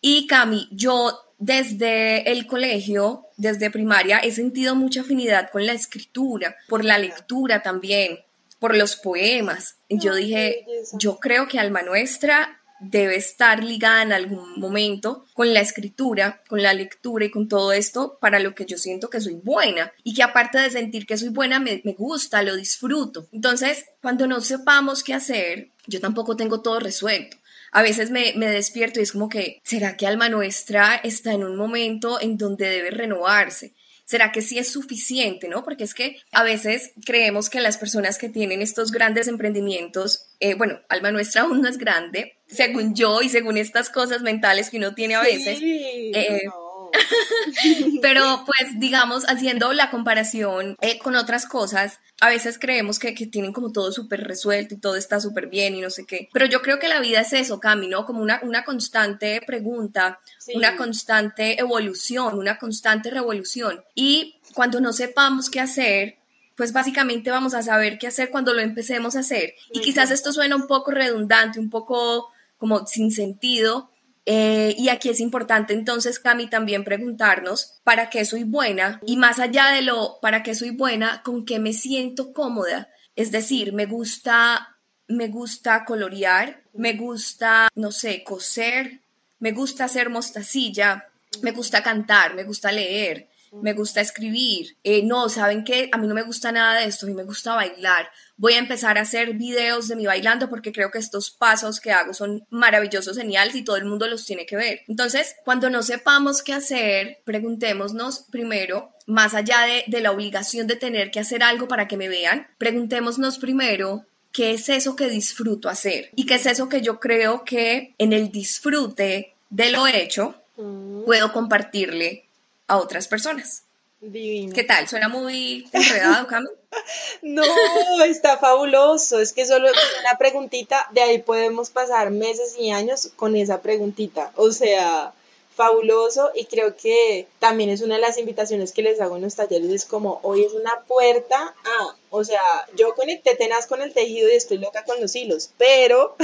Y 0.00 0.26
Cami, 0.26 0.68
yo 0.70 1.18
desde 1.38 2.30
el 2.30 2.46
colegio, 2.46 3.26
desde 3.36 3.70
primaria, 3.70 4.18
he 4.18 4.32
sentido 4.32 4.74
mucha 4.74 5.00
afinidad 5.00 5.50
con 5.50 5.66
la 5.66 5.72
escritura, 5.72 6.56
por 6.68 6.84
la 6.84 6.98
lectura 6.98 7.62
también, 7.62 8.20
por 8.58 8.76
los 8.76 8.96
poemas. 8.96 9.76
Yo 9.88 10.14
dije, 10.14 10.64
yo 10.92 11.18
creo 11.18 11.48
que 11.48 11.58
alma 11.58 11.82
nuestra 11.82 12.60
debe 12.80 13.16
estar 13.16 13.62
ligada 13.64 14.02
en 14.02 14.12
algún 14.12 14.58
momento 14.58 15.24
con 15.32 15.52
la 15.54 15.60
escritura, 15.60 16.42
con 16.48 16.62
la 16.62 16.74
lectura 16.74 17.24
y 17.24 17.30
con 17.30 17.48
todo 17.48 17.72
esto 17.72 18.18
para 18.20 18.38
lo 18.38 18.54
que 18.54 18.66
yo 18.66 18.78
siento 18.78 19.10
que 19.10 19.20
soy 19.20 19.34
buena 19.34 19.92
y 20.04 20.14
que 20.14 20.22
aparte 20.22 20.58
de 20.58 20.70
sentir 20.70 21.06
que 21.06 21.16
soy 21.16 21.30
buena 21.30 21.58
me, 21.58 21.80
me 21.84 21.92
gusta, 21.92 22.42
lo 22.42 22.56
disfruto. 22.56 23.28
Entonces, 23.32 23.86
cuando 24.02 24.26
no 24.26 24.40
sepamos 24.40 25.02
qué 25.02 25.14
hacer, 25.14 25.70
yo 25.86 26.00
tampoco 26.00 26.36
tengo 26.36 26.60
todo 26.60 26.80
resuelto. 26.80 27.36
A 27.72 27.82
veces 27.82 28.10
me, 28.10 28.32
me, 28.36 28.46
despierto 28.46 29.00
y 29.00 29.02
es 29.02 29.12
como 29.12 29.28
que, 29.28 29.60
¿será 29.64 29.96
que 29.96 30.06
Alma 30.06 30.28
Nuestra 30.28 30.96
está 30.96 31.32
en 31.32 31.44
un 31.44 31.56
momento 31.56 32.20
en 32.20 32.38
donde 32.38 32.68
debe 32.68 32.90
renovarse? 32.90 33.74
¿Será 34.04 34.30
que 34.30 34.40
sí 34.40 34.56
es 34.58 34.68
suficiente, 34.68 35.48
no? 35.48 35.64
Porque 35.64 35.82
es 35.82 35.92
que 35.92 36.16
a 36.30 36.44
veces 36.44 36.92
creemos 37.04 37.50
que 37.50 37.60
las 37.60 37.76
personas 37.76 38.18
que 38.18 38.28
tienen 38.28 38.62
estos 38.62 38.92
grandes 38.92 39.26
emprendimientos, 39.26 40.25
eh, 40.40 40.54
bueno, 40.54 40.80
Alma 40.88 41.10
Nuestra 41.10 41.42
aún 41.42 41.62
no 41.62 41.68
es 41.68 41.78
grande, 41.78 42.36
según 42.46 42.94
yo 42.94 43.22
y 43.22 43.28
según 43.28 43.56
estas 43.56 43.90
cosas 43.90 44.22
mentales 44.22 44.70
que 44.70 44.78
uno 44.78 44.94
tiene 44.94 45.14
a 45.14 45.22
veces. 45.22 45.58
Eh, 45.62 46.42
Pero 48.02 48.44
pues 48.44 48.78
digamos, 48.78 49.24
haciendo 49.28 49.72
la 49.72 49.90
comparación 49.90 50.76
eh, 50.80 50.98
con 50.98 51.16
otras 51.16 51.46
cosas, 51.46 52.00
a 52.20 52.28
veces 52.28 52.58
creemos 52.58 52.98
que, 52.98 53.12
tienen 53.12 53.52
como 53.52 53.72
todo 53.72 53.92
súper 53.92 54.24
resuelto 54.24 54.74
y 54.74 54.78
todo 54.78 54.96
está 54.96 55.20
súper 55.20 55.48
bien 55.48 55.74
y 55.74 55.80
no 55.80 55.90
sé 55.90 56.04
qué. 56.06 56.28
Pero 56.32 56.46
yo 56.46 56.62
creo 56.62 56.78
que 56.78 56.88
la 56.88 57.00
vida 57.00 57.20
es 57.20 57.32
eso, 57.32 57.60
Cami, 57.60 57.88
¿no? 57.88 58.06
Como 58.06 58.22
una, 58.22 58.40
una 58.42 58.64
constante 58.64 59.40
pregunta, 59.46 60.20
una 60.54 60.76
constante 60.76 61.60
evolución, 61.60 62.38
una 62.38 62.58
constante 62.58 63.10
revolución. 63.10 63.82
Y 63.94 64.36
cuando 64.54 64.80
no 64.80 64.92
sepamos 64.92 65.50
qué 65.50 65.60
hacer, 65.60 66.15
pues 66.56 66.72
básicamente 66.72 67.30
vamos 67.30 67.54
a 67.54 67.62
saber 67.62 67.98
qué 67.98 68.06
hacer 68.06 68.30
cuando 68.30 68.54
lo 68.54 68.60
empecemos 68.60 69.16
a 69.16 69.20
hacer. 69.20 69.54
Y 69.72 69.80
quizás 69.80 70.10
esto 70.10 70.32
suena 70.32 70.56
un 70.56 70.66
poco 70.66 70.90
redundante, 70.90 71.60
un 71.60 71.70
poco 71.70 72.30
como 72.58 72.86
sin 72.86 73.10
sentido, 73.12 73.90
eh, 74.28 74.74
y 74.76 74.88
aquí 74.88 75.08
es 75.08 75.20
importante 75.20 75.72
entonces, 75.72 76.18
Cami, 76.18 76.48
también 76.48 76.82
preguntarnos 76.82 77.78
para 77.84 78.10
qué 78.10 78.24
soy 78.24 78.42
buena 78.42 79.00
y 79.06 79.16
más 79.16 79.38
allá 79.38 79.68
de 79.68 79.82
lo 79.82 80.18
para 80.20 80.42
qué 80.42 80.56
soy 80.56 80.70
buena, 80.70 81.22
con 81.22 81.44
qué 81.46 81.60
me 81.60 81.72
siento 81.72 82.32
cómoda. 82.32 82.88
Es 83.14 83.30
decir, 83.30 83.72
me 83.72 83.86
gusta, 83.86 84.76
me 85.06 85.28
gusta 85.28 85.84
colorear, 85.84 86.64
me 86.74 86.94
gusta, 86.94 87.68
no 87.76 87.92
sé, 87.92 88.24
coser, 88.24 89.00
me 89.38 89.52
gusta 89.52 89.84
hacer 89.84 90.10
mostacilla, 90.10 91.06
me 91.42 91.52
gusta 91.52 91.84
cantar, 91.84 92.34
me 92.34 92.42
gusta 92.42 92.72
leer, 92.72 93.28
me 93.62 93.72
gusta 93.72 94.00
escribir. 94.00 94.76
Eh, 94.84 95.02
no, 95.02 95.28
¿saben 95.28 95.64
qué? 95.64 95.88
A 95.92 95.98
mí 95.98 96.06
no 96.06 96.14
me 96.14 96.22
gusta 96.22 96.52
nada 96.52 96.80
de 96.80 96.86
esto, 96.86 97.06
a 97.06 97.08
mí 97.08 97.14
me 97.14 97.24
gusta 97.24 97.54
bailar. 97.54 98.08
Voy 98.36 98.54
a 98.54 98.58
empezar 98.58 98.98
a 98.98 99.02
hacer 99.02 99.34
videos 99.34 99.88
de 99.88 99.96
mi 99.96 100.06
bailando 100.06 100.48
porque 100.48 100.72
creo 100.72 100.90
que 100.90 100.98
estos 100.98 101.30
pasos 101.30 101.80
que 101.80 101.92
hago 101.92 102.12
son 102.12 102.46
maravillosos, 102.50 103.16
geniales 103.16 103.54
y 103.54 103.64
todo 103.64 103.76
el 103.76 103.86
mundo 103.86 104.06
los 104.08 104.26
tiene 104.26 104.46
que 104.46 104.56
ver. 104.56 104.80
Entonces, 104.88 105.36
cuando 105.44 105.70
no 105.70 105.82
sepamos 105.82 106.42
qué 106.42 106.52
hacer, 106.52 107.18
preguntémonos 107.24 108.26
primero, 108.30 108.90
más 109.06 109.34
allá 109.34 109.62
de, 109.62 109.84
de 109.86 110.00
la 110.00 110.10
obligación 110.10 110.66
de 110.66 110.76
tener 110.76 111.10
que 111.10 111.20
hacer 111.20 111.42
algo 111.42 111.68
para 111.68 111.88
que 111.88 111.96
me 111.96 112.08
vean, 112.08 112.46
preguntémonos 112.58 113.38
primero 113.38 114.04
qué 114.36 114.52
es 114.52 114.68
eso 114.68 114.96
que 114.96 115.08
disfruto 115.08 115.70
hacer 115.70 116.10
y 116.14 116.26
qué 116.26 116.34
es 116.34 116.44
eso 116.44 116.68
que 116.68 116.82
yo 116.82 117.00
creo 117.00 117.42
que 117.42 117.94
en 117.96 118.12
el 118.12 118.30
disfrute 118.30 119.34
de 119.48 119.70
lo 119.70 119.86
hecho 119.86 120.34
mm. 120.58 121.04
puedo 121.04 121.32
compartirle 121.32 122.25
a 122.66 122.78
otras 122.78 123.08
personas. 123.08 123.62
Divino. 124.00 124.52
¿Qué 124.54 124.64
tal? 124.64 124.86
¿Suena 124.88 125.08
muy 125.08 125.68
enredado, 125.72 126.26
Cami? 126.28 126.48
No, 127.22 127.42
está 128.04 128.38
fabuloso. 128.38 129.20
Es 129.20 129.32
que 129.32 129.46
solo 129.46 129.68
una 129.68 130.18
preguntita, 130.18 130.86
de 130.92 131.02
ahí 131.02 131.18
podemos 131.22 131.70
pasar 131.70 132.10
meses 132.10 132.56
y 132.58 132.70
años 132.70 133.10
con 133.16 133.36
esa 133.36 133.62
preguntita. 133.62 134.32
O 134.36 134.52
sea, 134.52 135.12
fabuloso 135.56 136.30
y 136.34 136.44
creo 136.44 136.76
que 136.76 137.26
también 137.38 137.70
es 137.70 137.80
una 137.80 137.94
de 137.94 138.02
las 138.02 138.18
invitaciones 138.18 138.72
que 138.72 138.82
les 138.82 139.00
hago 139.00 139.16
en 139.16 139.22
los 139.22 139.34
talleres, 139.34 139.70
es 139.70 139.86
como 139.86 140.20
hoy 140.22 140.44
es 140.44 140.52
una 140.52 140.80
puerta 140.86 141.54
a, 141.64 141.96
o 142.16 142.24
sea, 142.24 142.40
yo 142.76 142.94
conecté 142.94 143.34
tenaz 143.34 143.66
con 143.66 143.82
el 143.82 143.92
tejido 143.92 144.30
y 144.30 144.36
estoy 144.36 144.56
loca 144.56 144.84
con 144.84 144.98
los 145.02 145.14
hilos, 145.14 145.50
pero 145.58 146.16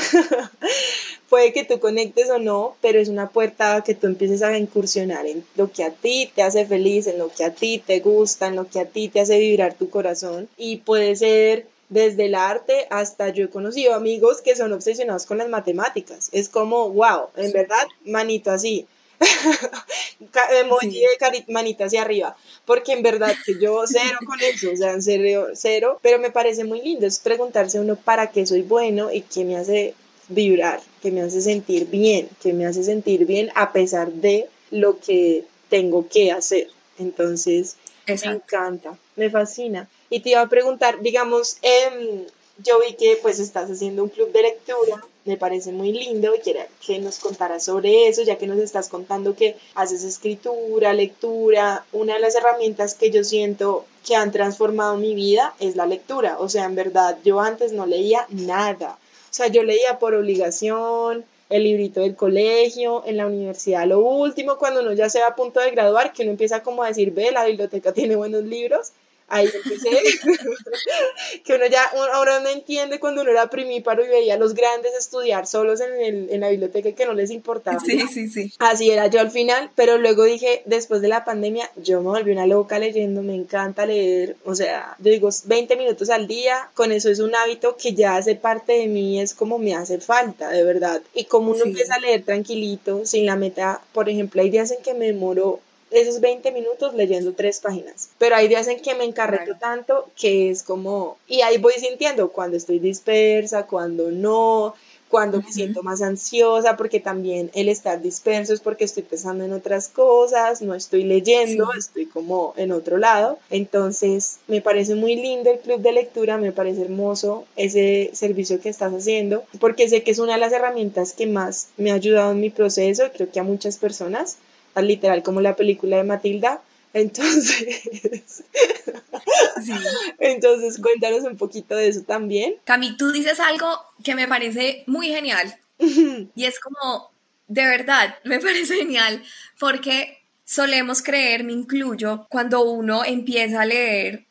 puede 1.29 1.53
que 1.53 1.65
tú 1.65 1.81
conectes 1.81 2.31
o 2.31 2.39
no, 2.39 2.77
pero 2.81 2.99
es 2.99 3.11
una 3.11 3.29
puerta 3.29 3.77
a 3.77 3.85
que 3.85 3.95
tú 3.95 4.07
empieces 4.07 4.43
a 4.43 4.57
incursionar 4.57 5.27
en 5.27 5.45
lo 5.55 5.71
que 5.71 5.85
a 5.85 5.91
ti 5.91 6.33
te 6.35 6.43
hace 6.43 6.65
feliz, 6.65 7.07
en 7.07 7.19
lo 7.19 7.29
que 7.29 7.45
a 7.45 7.53
ti 7.53 7.83
te 7.87 8.01
gusta, 8.01 8.47
en 8.47 8.57
lo 8.57 8.69
que 8.71 8.81
a 8.81 8.87
ti 8.87 9.11
te 9.11 9.21
hace 9.21 9.39
vibrar 9.39 9.75
tu 9.75 9.91
corazón 9.91 10.49
y 10.57 10.79
puede 10.79 11.15
ser 11.15 11.67
desde 11.91 12.25
el 12.25 12.37
arte 12.37 12.87
hasta 12.89 13.29
yo 13.29 13.45
he 13.45 13.51
conocido 13.51 13.95
amigos 13.95 14.41
que 14.41 14.57
son 14.57 14.73
obsesionados 14.73 15.27
con 15.27 15.37
las 15.37 15.51
matemáticas. 15.51 16.31
Es 16.33 16.49
como, 16.49 16.89
wow, 16.89 17.27
en 17.37 17.53
verdad, 17.53 17.87
manito 18.07 18.51
así. 18.51 18.87
emoji 20.61 21.01
de 21.01 21.45
manita 21.49 21.87
hacia 21.87 22.03
arriba, 22.03 22.37
porque 22.65 22.93
en 22.93 23.03
verdad 23.03 23.35
que 23.45 23.59
yo 23.61 23.83
cero 23.87 24.19
con 24.27 24.41
eso, 24.41 24.71
o 24.73 24.77
sea, 24.77 24.93
en 24.93 25.03
serio, 25.03 25.49
cero, 25.55 25.99
pero 26.03 26.19
me 26.19 26.31
parece 26.31 26.65
muy 26.65 26.81
lindo, 26.81 27.07
es 27.07 27.19
preguntarse 27.19 27.81
uno 27.81 27.97
para 27.97 28.31
qué 28.31 28.47
soy 28.47 28.63
bueno 28.63 29.13
y 29.13 29.23
qué 29.23 29.45
me 29.45 29.57
hace 29.57 29.95
vibrar, 30.29 30.81
qué 31.03 31.11
me 31.11 31.23
hace 31.23 31.41
sentir 31.41 31.87
bien, 31.87 32.29
qué 32.43 32.53
me 32.53 32.67
hace 32.67 32.85
sentir 32.85 33.27
bien 33.27 33.51
a 33.55 33.73
pesar 33.73 34.13
de 34.13 34.49
lo 34.71 34.99
que 34.99 35.45
tengo 35.69 36.09
que 36.09 36.33
hacer. 36.33 36.69
Entonces, 36.99 37.77
me 38.07 38.15
encanta, 38.15 38.99
me 39.17 39.31
fascina. 39.31 39.89
Y 40.11 40.21
te 40.21 40.31
iba 40.31 40.41
a 40.41 40.49
preguntar, 40.49 41.01
digamos, 41.01 41.57
eh, 41.63 42.27
yo 42.59 42.81
vi 42.81 42.95
que 42.95 43.19
pues 43.23 43.39
estás 43.39 43.71
haciendo 43.71 44.03
un 44.03 44.09
club 44.09 44.31
de 44.33 44.43
lectura, 44.43 45.03
me 45.25 45.37
parece 45.37 45.73
muy 45.73 45.93
lindo 45.93 46.35
y 46.35 46.41
que 46.85 46.99
nos 46.99 47.19
contaras 47.19 47.65
sobre 47.65 48.09
eso, 48.09 48.23
ya 48.23 48.39
que 48.39 48.47
nos 48.47 48.59
estás 48.59 48.89
contando 48.89 49.35
que 49.35 49.57
haces 49.75 50.05
escritura, 50.05 50.93
lectura, 50.93 51.85
una 51.93 52.15
de 52.15 52.21
las 52.21 52.35
herramientas 52.35 52.95
que 52.95 53.11
yo 53.11 53.25
siento 53.25 53.85
que 54.05 54.17
han 54.17 54.33
transformado 54.33 54.97
mi 54.97 55.15
vida 55.15 55.55
es 55.61 55.77
la 55.77 55.87
lectura, 55.87 56.37
o 56.39 56.49
sea, 56.49 56.65
en 56.65 56.75
verdad 56.75 57.19
yo 57.25 57.41
antes 57.41 57.73
no 57.73 57.87
leía 57.87 58.27
nada, 58.31 58.99
o 59.31 59.35
sea, 59.35 59.47
yo 59.47 59.63
leía 59.63 59.99
por 59.99 60.15
obligación, 60.15 61.25
el 61.49 61.65
librito 61.65 62.01
del 62.01 62.17
colegio, 62.17 63.03
en 63.07 63.19
la 63.19 63.27
universidad, 63.27 63.87
lo 63.87 64.01
último, 64.01 64.57
cuando 64.57 64.81
uno 64.81 64.93
ya 64.93 65.09
se 65.09 65.21
va 65.21 65.29
a 65.29 65.37
punto 65.37 65.61
de 65.61 65.71
graduar, 65.71 66.13
que 66.13 66.23
uno 66.23 66.33
empieza 66.33 66.63
como 66.63 66.83
a 66.83 66.89
decir, 66.89 67.13
ve, 67.13 67.31
la 67.31 67.45
biblioteca 67.45 67.93
tiene 67.93 68.17
buenos 68.17 68.45
libros, 68.45 68.93
ahí 69.33 69.49
empecé, 69.53 69.89
que 71.45 71.55
uno 71.55 71.67
ya, 71.67 71.85
ahora 72.13 72.41
no 72.41 72.51
entiende 72.51 73.01
cuando 73.01 73.23
uno 73.23 73.31
era 73.31 73.49
primíparo 73.49 74.05
y 74.05 74.09
veía 74.09 74.35
a 74.35 74.37
los 74.37 74.55
grandes 74.55 74.93
estudiar 74.95 75.47
solos 75.47 75.81
en, 75.81 76.01
el, 76.01 76.31
en 76.31 76.41
la 76.41 76.51
biblioteca 76.51 76.91
y 76.91 76.93
que 76.93 77.07
no 77.07 77.15
les 77.15 77.31
importaba. 77.31 77.81
Sí, 77.81 78.03
sí, 78.13 78.29
sí. 78.29 78.53
Así 78.59 78.91
era 78.91 79.07
yo 79.07 79.21
al 79.21 79.31
final, 79.31 79.71
pero 79.75 79.97
luego 79.97 80.25
dije, 80.25 80.63
después 80.67 81.01
de 81.01 81.09
la 81.09 81.25
pandemia, 81.25 81.71
yo 81.77 82.03
me 82.03 82.11
volví 82.11 82.33
una 82.33 82.47
loca 82.47 82.79
leyendo, 82.79 83.23
me 83.23 83.35
encanta 83.35 83.87
leer, 83.87 84.37
o 84.45 84.55
sea, 84.55 84.97
yo 84.99 85.11
digo 85.11 85.31
20 85.45 85.77
minutos 85.77 86.11
al 86.11 86.27
día, 86.27 86.69
con 86.75 86.93
eso 86.93 87.09
es 87.09 87.19
un 87.19 87.35
hábito 87.35 87.77
que 87.77 87.95
ya 87.95 88.17
hace 88.17 88.35
parte 88.35 88.75
de 88.75 88.87
mí, 88.87 89.19
es 89.19 89.33
como 89.33 89.59
me 89.59 89.75
hace 89.75 89.99
falta, 89.99 90.51
de 90.51 90.63
verdad. 90.63 91.01
Y 91.15 91.25
como 91.25 91.53
uno 91.53 91.65
empieza 91.65 91.95
a 91.95 92.01
leer 92.01 92.23
tranquilito, 92.23 93.07
sin 93.07 93.25
la 93.25 93.37
meta, 93.37 93.81
por 93.95 94.11
ejemplo, 94.11 94.43
hay 94.43 94.51
días 94.51 94.71
en 94.73 94.83
que 94.83 94.93
me 94.93 95.07
demoro 95.07 95.61
esos 95.93 96.21
20 96.21 96.51
minutos 96.53 96.95
leyendo 96.95 97.33
tres 97.33 97.61
páginas. 97.61 98.11
Pero 98.19 98.37
hay 98.37 98.49
días 98.49 98.69
en 98.69 98.81
que 98.81 98.95
me 98.95 99.05
encarreto 99.05 99.57
tanto 99.59 100.09
que 100.17 100.51
es 100.51 100.63
como, 100.63 101.19
y 101.27 101.43
ahí 101.43 101.59
voy 101.59 101.75
sintiendo 101.75 102.31
cuando 102.31 102.57
estoy 102.57 102.79
dispersa, 102.79 103.67
cuando 103.67 104.11
no, 104.11 104.75
cuando 105.13 105.43
me 105.43 105.53
siento 105.53 105.83
más 105.83 106.01
ansiosa, 106.01 106.79
porque 106.79 106.99
también 106.99 107.51
el 107.53 107.69
estar 107.69 108.01
disperso 108.01 108.55
es 108.55 108.61
porque 108.61 108.85
estoy 108.85 109.03
pensando 109.03 109.45
en 109.45 109.53
otras 109.53 109.89
cosas, 109.89 110.63
no 110.63 110.75
estoy 110.75 111.05
leyendo, 111.05 111.69
estoy 111.77 112.07
como 112.07 112.55
en 112.57 112.73
otro 112.73 112.97
lado. 112.97 113.39
Entonces, 113.51 114.39
me 114.49 114.63
parece 114.63 114.95
muy 114.95 115.17
lindo 115.17 115.51
el 115.51 115.59
club 115.59 115.83
de 115.83 115.93
lectura, 115.93 116.39
me 116.39 116.51
parece 116.51 116.81
hermoso 116.81 117.45
ese 117.57 118.09
servicio 118.15 118.59
que 118.63 118.71
estás 118.71 118.95
haciendo, 118.95 119.45
porque 119.61 119.87
sé 119.87 120.03
que 120.03 120.13
es 120.13 120.19
una 120.19 120.33
de 120.33 120.41
las 120.41 120.53
herramientas 120.55 121.13
que 121.13 121.27
más 121.27 121.69
me 121.77 121.91
ha 121.91 121.95
ayudado 121.97 122.33
en 122.33 122.41
mi 122.41 122.49
proceso, 122.49 123.05
creo 123.13 123.31
que 123.31 123.39
a 123.39 123.45
muchas 123.45 123.77
personas 123.77 124.39
literal 124.81 125.23
como 125.23 125.41
la 125.41 125.57
película 125.57 125.99
de 125.99 126.05
Matilda. 126.05 126.63
Entonces, 126.95 128.45
entonces 130.19 130.79
cuéntanos 130.81 131.23
un 131.25 131.37
poquito 131.37 131.75
de 131.75 131.89
eso 131.89 132.03
también. 132.03 132.57
Cami, 132.65 132.97
tú 132.97 133.13
dices 133.13 133.41
algo 133.41 133.67
que 134.05 134.15
me 134.15 134.29
parece 134.29 134.85
muy 134.87 135.09
genial 135.09 135.59
y 135.79 136.45
es 136.45 136.61
como, 136.61 137.11
de 137.49 137.65
verdad, 137.65 138.17
me 138.25 138.41
parece 138.41 138.77
genial 138.77 139.23
porque 139.59 140.23
solemos 140.45 141.03
creer, 141.03 141.45
me 141.45 141.53
incluyo, 141.53 142.27
cuando 142.29 142.63
uno 142.63 143.05
empieza 143.05 143.63
a 143.63 143.67
leer, 143.67 144.27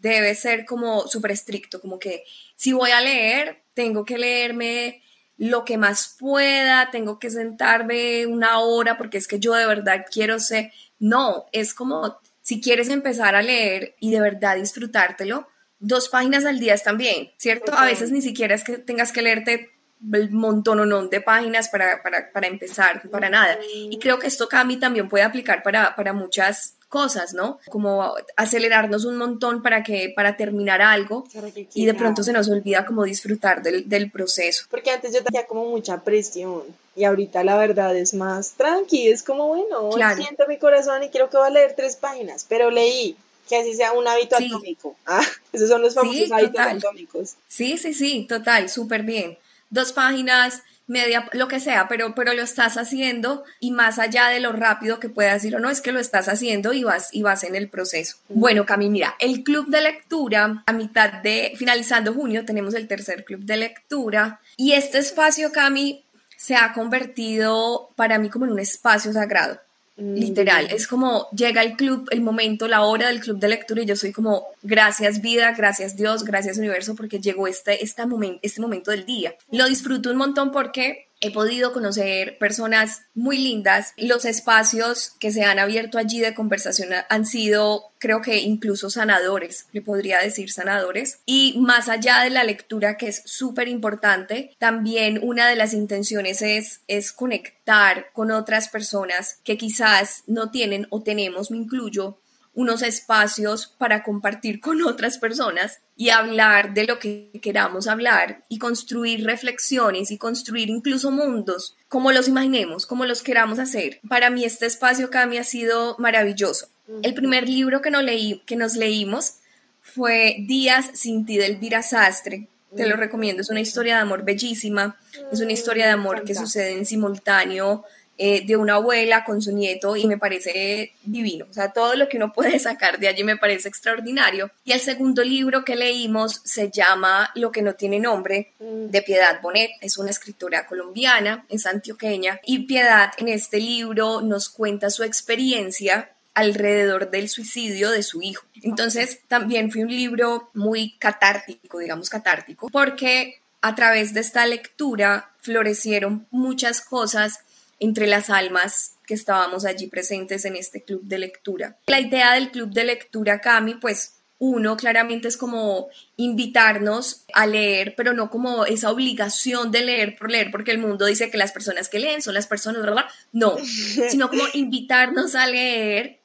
debe 0.00 0.34
ser 0.36 0.64
como 0.64 1.08
súper 1.08 1.32
estricto, 1.32 1.80
como 1.80 1.98
que 1.98 2.22
si 2.54 2.72
voy 2.72 2.90
a 2.90 3.00
leer, 3.00 3.62
tengo 3.74 4.04
que 4.04 4.18
leerme 4.18 5.02
lo 5.38 5.64
que 5.64 5.76
más 5.76 6.16
pueda, 6.18 6.90
tengo 6.90 7.18
que 7.18 7.30
sentarme 7.30 8.26
una 8.26 8.60
hora 8.60 8.96
porque 8.96 9.18
es 9.18 9.28
que 9.28 9.38
yo 9.38 9.54
de 9.54 9.66
verdad 9.66 10.06
quiero 10.10 10.38
ser. 10.38 10.72
No, 10.98 11.46
es 11.52 11.74
como 11.74 12.18
si 12.42 12.60
quieres 12.60 12.88
empezar 12.88 13.34
a 13.34 13.42
leer 13.42 13.96
y 14.00 14.10
de 14.12 14.20
verdad 14.20 14.56
disfrutártelo, 14.56 15.48
dos 15.78 16.08
páginas 16.08 16.44
al 16.44 16.58
día 16.58 16.74
están 16.74 16.96
bien, 16.96 17.32
¿cierto? 17.36 17.76
A 17.76 17.84
veces 17.84 18.10
ni 18.12 18.22
siquiera 18.22 18.54
es 18.54 18.64
que 18.64 18.78
tengas 18.78 19.12
que 19.12 19.22
leerte 19.22 19.72
el 20.12 20.30
montón 20.30 20.80
o 20.80 20.86
no 20.86 21.06
de 21.06 21.20
páginas 21.20 21.68
para, 21.68 22.02
para, 22.02 22.30
para, 22.32 22.46
empezar, 22.46 23.02
para 23.10 23.28
nada. 23.28 23.58
Y 23.74 23.98
creo 23.98 24.18
que 24.18 24.26
esto, 24.26 24.48
Cami, 24.48 24.76
también 24.78 25.08
puede 25.08 25.24
aplicar 25.24 25.62
para, 25.62 25.96
para 25.96 26.12
muchas 26.12 26.75
cosas, 26.88 27.34
¿no? 27.34 27.58
Como 27.68 28.14
acelerarnos 28.36 29.04
un 29.04 29.16
montón 29.16 29.62
para 29.62 29.82
que 29.82 30.12
para 30.14 30.36
terminar 30.36 30.82
algo 30.82 31.26
y 31.74 31.86
de 31.86 31.94
pronto 31.94 32.22
se 32.22 32.32
nos 32.32 32.48
olvida 32.48 32.86
como 32.86 33.04
disfrutar 33.04 33.62
del, 33.62 33.88
del 33.88 34.10
proceso. 34.10 34.66
Porque 34.70 34.90
antes 34.90 35.12
yo 35.12 35.22
tenía 35.22 35.46
como 35.46 35.66
mucha 35.66 36.02
presión 36.02 36.62
y 36.94 37.04
ahorita 37.04 37.44
la 37.44 37.56
verdad 37.56 37.96
es 37.96 38.14
más 38.14 38.52
tranqui, 38.52 39.08
es 39.08 39.22
como 39.22 39.48
bueno, 39.48 39.90
siento 40.16 40.46
mi 40.48 40.58
corazón 40.58 41.02
y 41.02 41.08
quiero 41.08 41.28
que 41.28 41.36
va 41.36 41.48
a 41.48 41.50
leer 41.50 41.74
tres 41.76 41.96
páginas, 41.96 42.46
pero 42.48 42.70
leí 42.70 43.16
que 43.48 43.56
así 43.56 43.74
sea 43.74 43.92
un 43.92 44.06
hábito 44.06 44.36
atómico. 44.36 44.96
Ah, 45.06 45.22
esos 45.52 45.68
son 45.68 45.82
los 45.82 45.94
famosos 45.94 46.32
hábitos 46.32 46.60
atómicos. 46.60 47.34
Sí, 47.48 47.78
sí, 47.78 47.94
sí, 47.94 48.26
total, 48.28 48.68
súper 48.68 49.02
bien. 49.02 49.38
Dos 49.70 49.92
páginas, 49.92 50.62
media, 50.86 51.28
lo 51.32 51.48
que 51.48 51.60
sea, 51.60 51.88
pero, 51.88 52.14
pero 52.14 52.32
lo 52.34 52.42
estás 52.42 52.76
haciendo 52.76 53.44
y 53.60 53.72
más 53.72 53.98
allá 53.98 54.28
de 54.28 54.40
lo 54.40 54.52
rápido 54.52 55.00
que 55.00 55.08
puedas 55.08 55.34
decir 55.34 55.56
o 55.56 55.60
no, 55.60 55.70
es 55.70 55.80
que 55.80 55.92
lo 55.92 56.00
estás 56.00 56.28
haciendo 56.28 56.72
y 56.72 56.84
vas, 56.84 57.08
y 57.12 57.22
vas 57.22 57.44
en 57.44 57.56
el 57.56 57.68
proceso. 57.68 58.16
Bueno, 58.28 58.66
Cami, 58.66 58.88
mira, 58.88 59.16
el 59.18 59.42
club 59.42 59.68
de 59.68 59.80
lectura, 59.80 60.62
a 60.66 60.72
mitad 60.72 61.12
de, 61.22 61.52
finalizando 61.56 62.14
junio, 62.14 62.44
tenemos 62.44 62.74
el 62.74 62.88
tercer 62.88 63.24
club 63.24 63.40
de 63.40 63.56
lectura 63.56 64.40
y 64.56 64.72
este 64.72 64.98
espacio, 64.98 65.52
Cami, 65.52 66.04
se 66.36 66.54
ha 66.54 66.72
convertido 66.72 67.90
para 67.96 68.18
mí 68.18 68.30
como 68.30 68.44
en 68.44 68.52
un 68.52 68.60
espacio 68.60 69.12
sagrado. 69.12 69.60
Mm, 69.98 70.14
Literal, 70.14 70.68
es 70.70 70.86
como 70.86 71.26
llega 71.30 71.62
el 71.62 71.74
club, 71.74 72.06
el 72.10 72.20
momento, 72.20 72.68
la 72.68 72.82
hora 72.82 73.08
del 73.08 73.20
club 73.20 73.38
de 73.38 73.48
lectura 73.48 73.80
y 73.80 73.86
yo 73.86 73.96
soy 73.96 74.12
como 74.12 74.44
gracias 74.62 75.22
vida, 75.22 75.52
gracias 75.52 75.96
Dios, 75.96 76.22
gracias 76.22 76.58
universo 76.58 76.94
porque 76.94 77.18
llegó 77.18 77.48
este, 77.48 77.82
este, 77.82 78.04
momento, 78.04 78.38
este 78.42 78.60
momento 78.60 78.90
del 78.90 79.06
día. 79.06 79.34
Lo 79.50 79.64
disfruto 79.64 80.10
un 80.10 80.18
montón 80.18 80.52
porque 80.52 81.05
He 81.20 81.30
podido 81.30 81.72
conocer 81.72 82.36
personas 82.38 83.02
muy 83.14 83.38
lindas. 83.38 83.94
Los 83.96 84.24
espacios 84.24 85.12
que 85.18 85.32
se 85.32 85.44
han 85.44 85.58
abierto 85.58 85.98
allí 85.98 86.20
de 86.20 86.34
conversación 86.34 86.90
han 87.08 87.24
sido, 87.24 87.92
creo 87.98 88.20
que 88.20 88.40
incluso 88.40 88.90
sanadores, 88.90 89.66
le 89.72 89.80
podría 89.80 90.18
decir 90.18 90.52
sanadores. 90.52 91.20
Y 91.24 91.56
más 91.58 91.88
allá 91.88 92.20
de 92.20 92.30
la 92.30 92.44
lectura, 92.44 92.96
que 92.96 93.08
es 93.08 93.22
súper 93.24 93.68
importante, 93.68 94.54
también 94.58 95.18
una 95.22 95.48
de 95.48 95.56
las 95.56 95.72
intenciones 95.72 96.42
es, 96.42 96.80
es 96.86 97.12
conectar 97.12 98.12
con 98.12 98.30
otras 98.30 98.68
personas 98.68 99.38
que 99.42 99.56
quizás 99.56 100.22
no 100.26 100.50
tienen 100.50 100.86
o 100.90 101.02
tenemos, 101.02 101.50
me 101.50 101.56
incluyo, 101.56 102.18
unos 102.56 102.82
espacios 102.82 103.66
para 103.78 104.02
compartir 104.02 104.60
con 104.60 104.82
otras 104.82 105.18
personas 105.18 105.80
y 105.94 106.08
hablar 106.08 106.72
de 106.72 106.86
lo 106.86 106.98
que 106.98 107.30
queramos 107.42 107.86
hablar 107.86 108.44
y 108.48 108.58
construir 108.58 109.24
reflexiones 109.24 110.10
y 110.10 110.16
construir 110.16 110.70
incluso 110.70 111.10
mundos 111.10 111.76
como 111.88 112.12
los 112.12 112.28
imaginemos, 112.28 112.86
como 112.86 113.04
los 113.04 113.22
queramos 113.22 113.58
hacer. 113.58 114.00
Para 114.08 114.30
mí 114.30 114.44
este 114.44 114.64
espacio 114.64 115.10
Cami 115.10 115.36
ha 115.36 115.44
sido 115.44 115.96
maravilloso. 115.98 116.68
El 117.02 117.12
primer 117.12 117.46
libro 117.46 117.82
que 117.82 117.90
nos, 117.90 118.02
leí, 118.02 118.42
que 118.46 118.56
nos 118.56 118.74
leímos 118.74 119.34
fue 119.82 120.36
Días 120.48 120.90
sin 120.94 121.26
ti 121.26 121.36
de 121.36 121.46
Elvira 121.46 121.82
Sastre. 121.82 122.48
Te 122.74 122.86
lo 122.86 122.96
recomiendo, 122.96 123.42
es 123.42 123.50
una 123.50 123.60
historia 123.60 123.96
de 123.96 124.02
amor 124.02 124.24
bellísima, 124.24 124.98
es 125.30 125.40
una 125.40 125.52
historia 125.52 125.86
de 125.86 125.92
amor 125.92 126.24
que 126.24 126.34
sucede 126.34 126.72
en 126.72 126.86
simultáneo 126.86 127.84
eh, 128.18 128.46
de 128.46 128.56
una 128.56 128.76
abuela 128.76 129.24
con 129.24 129.42
su 129.42 129.52
nieto 129.52 129.94
y 129.96 130.06
me 130.06 130.16
parece 130.16 130.92
divino. 131.04 131.46
O 131.50 131.52
sea, 131.52 131.72
todo 131.72 131.94
lo 131.96 132.08
que 132.08 132.16
uno 132.16 132.32
puede 132.32 132.58
sacar 132.58 132.98
de 132.98 133.08
allí 133.08 133.24
me 133.24 133.36
parece 133.36 133.68
extraordinario. 133.68 134.50
Y 134.64 134.72
el 134.72 134.80
segundo 134.80 135.22
libro 135.22 135.64
que 135.64 135.76
leímos 135.76 136.40
se 136.44 136.70
llama 136.70 137.30
Lo 137.34 137.52
que 137.52 137.62
no 137.62 137.74
tiene 137.74 138.00
nombre, 138.00 138.52
mm. 138.58 138.86
de 138.86 139.02
Piedad 139.02 139.40
Bonet. 139.42 139.70
Es 139.80 139.98
una 139.98 140.10
escritora 140.10 140.66
colombiana, 140.66 141.44
es 141.48 141.66
antioqueña. 141.66 142.40
Y 142.44 142.60
Piedad 142.60 143.12
en 143.18 143.28
este 143.28 143.58
libro 143.58 144.22
nos 144.22 144.48
cuenta 144.48 144.88
su 144.90 145.02
experiencia 145.02 146.10
alrededor 146.32 147.10
del 147.10 147.28
suicidio 147.28 147.90
de 147.90 148.02
su 148.02 148.22
hijo. 148.22 148.44
Entonces, 148.62 149.20
también 149.26 149.70
fue 149.70 149.82
un 149.82 149.88
libro 149.88 150.50
muy 150.52 150.96
catártico, 150.98 151.78
digamos 151.78 152.10
catártico, 152.10 152.68
porque 152.68 153.40
a 153.62 153.74
través 153.74 154.12
de 154.14 154.20
esta 154.20 154.46
lectura 154.46 155.30
florecieron 155.40 156.26
muchas 156.30 156.82
cosas 156.82 157.40
entre 157.78 158.06
las 158.06 158.30
almas 158.30 158.96
que 159.06 159.14
estábamos 159.14 159.64
allí 159.64 159.86
presentes 159.86 160.44
en 160.44 160.56
este 160.56 160.82
club 160.82 161.02
de 161.04 161.18
lectura. 161.18 161.78
La 161.86 162.00
idea 162.00 162.34
del 162.34 162.50
club 162.50 162.70
de 162.70 162.84
lectura, 162.84 163.40
Cami, 163.40 163.74
pues 163.74 164.16
uno 164.38 164.76
claramente 164.76 165.28
es 165.28 165.36
como 165.36 165.88
invitarnos 166.16 167.24
a 167.32 167.46
leer, 167.46 167.94
pero 167.96 168.12
no 168.12 168.30
como 168.30 168.66
esa 168.66 168.90
obligación 168.90 169.70
de 169.70 169.82
leer 169.82 170.16
por 170.16 170.30
leer, 170.30 170.50
porque 170.50 170.72
el 170.72 170.78
mundo 170.78 171.06
dice 171.06 171.30
que 171.30 171.38
las 171.38 171.52
personas 171.52 171.88
que 171.88 171.98
leen 171.98 172.20
son 172.20 172.34
las 172.34 172.46
personas, 172.46 172.82
¿verdad? 172.82 173.06
No, 173.32 173.56
sino 174.08 174.28
como 174.28 174.44
invitarnos 174.52 175.34
a 175.34 175.46
leer 175.46 176.20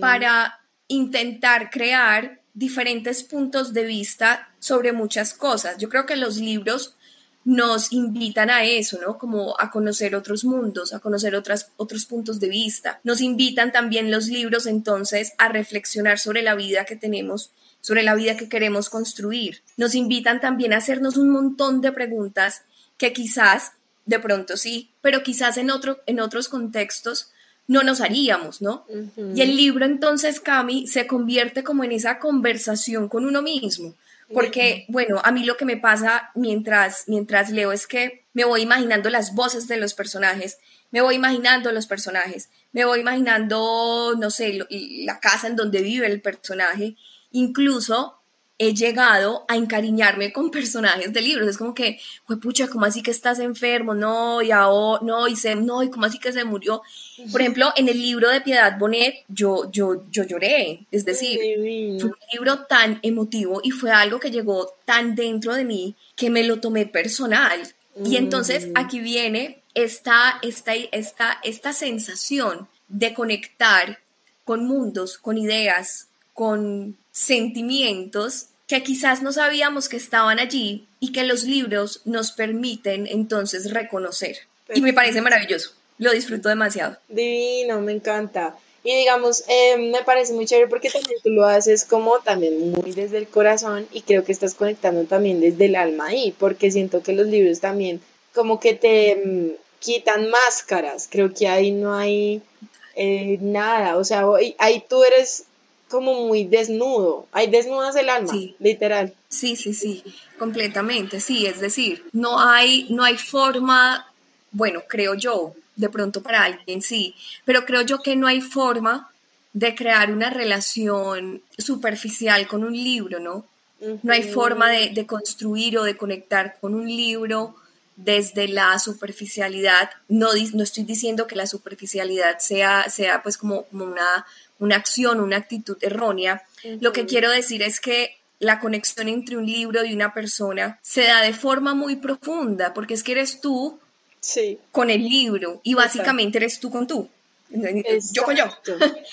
para 0.00 0.60
intentar 0.86 1.70
crear 1.70 2.40
diferentes 2.54 3.24
puntos 3.24 3.72
de 3.72 3.84
vista 3.84 4.52
sobre 4.58 4.92
muchas 4.92 5.34
cosas. 5.34 5.76
Yo 5.78 5.88
creo 5.88 6.06
que 6.06 6.16
los 6.16 6.36
libros 6.36 6.96
nos 7.44 7.92
invitan 7.92 8.50
a 8.50 8.64
eso, 8.64 8.98
¿no? 9.00 9.16
Como 9.16 9.58
a 9.58 9.70
conocer 9.70 10.14
otros 10.14 10.44
mundos, 10.44 10.92
a 10.92 10.98
conocer 10.98 11.34
otras, 11.34 11.70
otros 11.76 12.04
puntos 12.04 12.38
de 12.38 12.48
vista. 12.48 13.00
Nos 13.02 13.20
invitan 13.20 13.72
también 13.72 14.10
los 14.10 14.26
libros 14.26 14.66
entonces 14.66 15.32
a 15.38 15.48
reflexionar 15.48 16.18
sobre 16.18 16.42
la 16.42 16.54
vida 16.54 16.84
que 16.84 16.96
tenemos, 16.96 17.50
sobre 17.80 18.02
la 18.02 18.14
vida 18.14 18.36
que 18.36 18.48
queremos 18.48 18.90
construir. 18.90 19.62
Nos 19.78 19.94
invitan 19.94 20.40
también 20.40 20.72
a 20.72 20.78
hacernos 20.78 21.16
un 21.16 21.30
montón 21.30 21.80
de 21.80 21.92
preguntas 21.92 22.62
que 22.98 23.12
quizás, 23.14 23.72
de 24.04 24.18
pronto 24.20 24.58
sí, 24.58 24.90
pero 25.00 25.22
quizás 25.22 25.56
en, 25.56 25.70
otro, 25.70 26.00
en 26.06 26.20
otros 26.20 26.48
contextos 26.48 27.32
no 27.66 27.84
nos 27.84 28.00
haríamos, 28.00 28.60
¿no? 28.60 28.84
Y 29.34 29.40
el 29.40 29.56
libro 29.56 29.86
entonces, 29.86 30.40
Cami, 30.40 30.88
se 30.88 31.06
convierte 31.06 31.62
como 31.62 31.84
en 31.84 31.92
esa 31.92 32.18
conversación 32.18 33.08
con 33.08 33.24
uno 33.24 33.42
mismo 33.42 33.94
porque, 34.32 34.84
bueno, 34.88 35.20
a 35.24 35.32
mí 35.32 35.44
lo 35.44 35.56
que 35.56 35.64
me 35.64 35.76
pasa 35.76 36.30
mientras, 36.34 37.04
mientras 37.06 37.50
leo 37.50 37.72
es 37.72 37.86
que 37.86 38.26
me 38.32 38.44
voy 38.44 38.62
imaginando 38.62 39.10
las 39.10 39.34
voces 39.34 39.66
de 39.66 39.76
los 39.76 39.94
personajes, 39.94 40.58
me 40.90 41.00
voy 41.00 41.16
imaginando 41.16 41.72
los 41.72 41.86
personajes, 41.86 42.50
me 42.72 42.84
voy 42.84 43.00
imaginando, 43.00 44.14
no 44.18 44.30
sé, 44.30 44.58
la 44.70 45.20
casa 45.20 45.48
en 45.48 45.56
donde 45.56 45.82
vive 45.82 46.06
el 46.06 46.20
personaje, 46.20 46.96
incluso 47.30 48.19
he 48.62 48.74
llegado 48.74 49.46
a 49.48 49.56
encariñarme 49.56 50.34
con 50.34 50.50
personajes 50.50 51.14
de 51.14 51.22
libros. 51.22 51.48
Es 51.48 51.56
como 51.56 51.72
que, 51.72 51.98
pucha, 52.42 52.68
¿cómo 52.68 52.84
así 52.84 53.02
que 53.02 53.10
estás 53.10 53.38
enfermo? 53.38 53.94
No, 53.94 54.42
y 54.42 54.50
ahora, 54.50 55.00
no, 55.02 55.28
y 55.28 55.34
se, 55.34 55.54
no, 55.54 55.82
y 55.82 55.88
cómo 55.88 56.04
así 56.04 56.18
que 56.18 56.30
se 56.30 56.44
murió. 56.44 56.82
Por 57.32 57.40
ejemplo, 57.40 57.72
en 57.74 57.88
el 57.88 57.98
libro 57.98 58.28
de 58.28 58.42
Piedad 58.42 58.78
Bonet, 58.78 59.24
yo, 59.28 59.70
yo, 59.72 60.04
yo 60.10 60.24
lloré. 60.24 60.86
Es 60.90 61.06
decir, 61.06 61.40
fue 61.98 62.10
un 62.10 62.16
libro 62.34 62.66
tan 62.66 62.98
emotivo 63.00 63.62
y 63.64 63.70
fue 63.70 63.92
algo 63.92 64.20
que 64.20 64.30
llegó 64.30 64.74
tan 64.84 65.14
dentro 65.14 65.54
de 65.54 65.64
mí 65.64 65.96
que 66.14 66.28
me 66.28 66.44
lo 66.44 66.60
tomé 66.60 66.84
personal. 66.84 67.62
Y 68.04 68.16
entonces 68.16 68.68
aquí 68.74 69.00
viene 69.00 69.62
esta, 69.72 70.38
esta, 70.42 70.74
esta, 70.74 71.40
esta 71.42 71.72
sensación 71.72 72.68
de 72.88 73.14
conectar 73.14 74.00
con 74.44 74.66
mundos, 74.66 75.16
con 75.16 75.38
ideas, 75.38 76.08
con 76.34 76.98
sentimientos 77.10 78.49
que 78.70 78.84
quizás 78.84 79.20
no 79.20 79.32
sabíamos 79.32 79.88
que 79.88 79.96
estaban 79.96 80.38
allí 80.38 80.86
y 81.00 81.10
que 81.10 81.24
los 81.24 81.42
libros 81.42 82.02
nos 82.04 82.30
permiten 82.30 83.08
entonces 83.08 83.72
reconocer. 83.72 84.36
Y 84.72 84.80
me 84.80 84.92
parece 84.92 85.20
maravilloso, 85.20 85.72
lo 85.98 86.12
disfruto 86.12 86.48
demasiado. 86.48 86.96
Divino, 87.08 87.80
me 87.80 87.90
encanta. 87.90 88.56
Y 88.84 88.94
digamos, 88.94 89.42
eh, 89.48 89.76
me 89.76 90.04
parece 90.04 90.34
muy 90.34 90.46
chévere 90.46 90.68
porque 90.68 90.88
también 90.88 91.18
tú 91.20 91.30
lo 91.30 91.46
haces 91.46 91.84
como 91.84 92.20
también 92.20 92.70
muy 92.70 92.92
desde 92.92 93.18
el 93.18 93.26
corazón 93.26 93.88
y 93.90 94.02
creo 94.02 94.24
que 94.24 94.30
estás 94.30 94.54
conectando 94.54 95.02
también 95.02 95.40
desde 95.40 95.66
el 95.66 95.74
alma 95.74 96.06
ahí, 96.06 96.32
porque 96.38 96.70
siento 96.70 97.02
que 97.02 97.12
los 97.12 97.26
libros 97.26 97.58
también 97.58 98.00
como 98.32 98.60
que 98.60 98.74
te 98.74 99.16
mm, 99.16 99.48
quitan 99.80 100.30
máscaras, 100.30 101.08
creo 101.10 101.34
que 101.34 101.48
ahí 101.48 101.72
no 101.72 101.96
hay 101.96 102.40
eh, 102.94 103.36
nada, 103.40 103.96
o 103.96 104.04
sea, 104.04 104.26
ahí 104.58 104.84
tú 104.88 105.02
eres 105.02 105.46
como 105.90 106.26
muy 106.26 106.44
desnudo. 106.44 107.26
Hay 107.32 107.48
desnudas 107.48 107.96
el 107.96 108.08
alma, 108.08 108.32
literal. 108.58 109.12
Sí, 109.28 109.56
sí, 109.56 109.74
sí, 109.74 110.02
completamente, 110.38 111.20
sí. 111.20 111.46
Es 111.46 111.60
decir, 111.60 112.04
no 112.12 112.40
hay, 112.40 112.86
no 112.88 113.02
hay 113.02 113.18
forma, 113.18 114.06
bueno, 114.52 114.82
creo 114.88 115.14
yo, 115.14 115.54
de 115.76 115.88
pronto 115.88 116.22
para 116.22 116.44
alguien 116.44 116.82
sí, 116.82 117.14
pero 117.44 117.64
creo 117.64 117.82
yo 117.82 118.00
que 118.00 118.16
no 118.16 118.26
hay 118.26 118.40
forma 118.40 119.10
de 119.52 119.74
crear 119.74 120.12
una 120.12 120.30
relación 120.30 121.42
superficial 121.58 122.46
con 122.46 122.62
un 122.62 122.72
libro, 122.72 123.18
¿no? 123.18 123.44
No 124.02 124.12
hay 124.12 124.22
forma 124.22 124.70
de, 124.70 124.90
de, 124.90 125.06
construir 125.06 125.78
o 125.78 125.84
de 125.84 125.96
conectar 125.96 126.58
con 126.60 126.74
un 126.74 126.86
libro 126.86 127.56
desde 127.96 128.46
la 128.46 128.78
superficialidad. 128.78 129.90
No, 130.06 130.28
no 130.52 130.62
estoy 130.62 130.84
diciendo 130.84 131.26
que 131.26 131.34
la 131.34 131.46
superficialidad 131.46 132.38
sea, 132.40 132.90
sea 132.90 133.22
pues 133.22 133.38
como, 133.38 133.64
como 133.64 133.86
una, 133.86 134.26
una 134.60 134.76
acción, 134.76 135.20
una 135.20 135.38
actitud 135.38 135.76
errónea. 135.80 136.42
Lo 136.80 136.92
que 136.92 137.06
quiero 137.06 137.30
decir 137.30 137.62
es 137.62 137.80
que 137.80 138.16
la 138.38 138.60
conexión 138.60 139.08
entre 139.08 139.36
un 139.36 139.46
libro 139.46 139.84
y 139.84 139.92
una 139.92 140.14
persona 140.14 140.78
se 140.82 141.02
da 141.02 141.22
de 141.22 141.34
forma 141.34 141.74
muy 141.74 141.96
profunda, 141.96 142.72
porque 142.72 142.94
es 142.94 143.02
que 143.02 143.12
eres 143.12 143.40
tú 143.40 143.78
con 144.70 144.90
el 144.90 145.02
libro 145.08 145.60
y 145.62 145.74
básicamente 145.74 146.38
eres 146.38 146.60
tú 146.60 146.70
con 146.70 146.86
tú. 146.86 147.08
Yo 148.12 148.22
con 148.22 148.36
yo. 148.36 148.44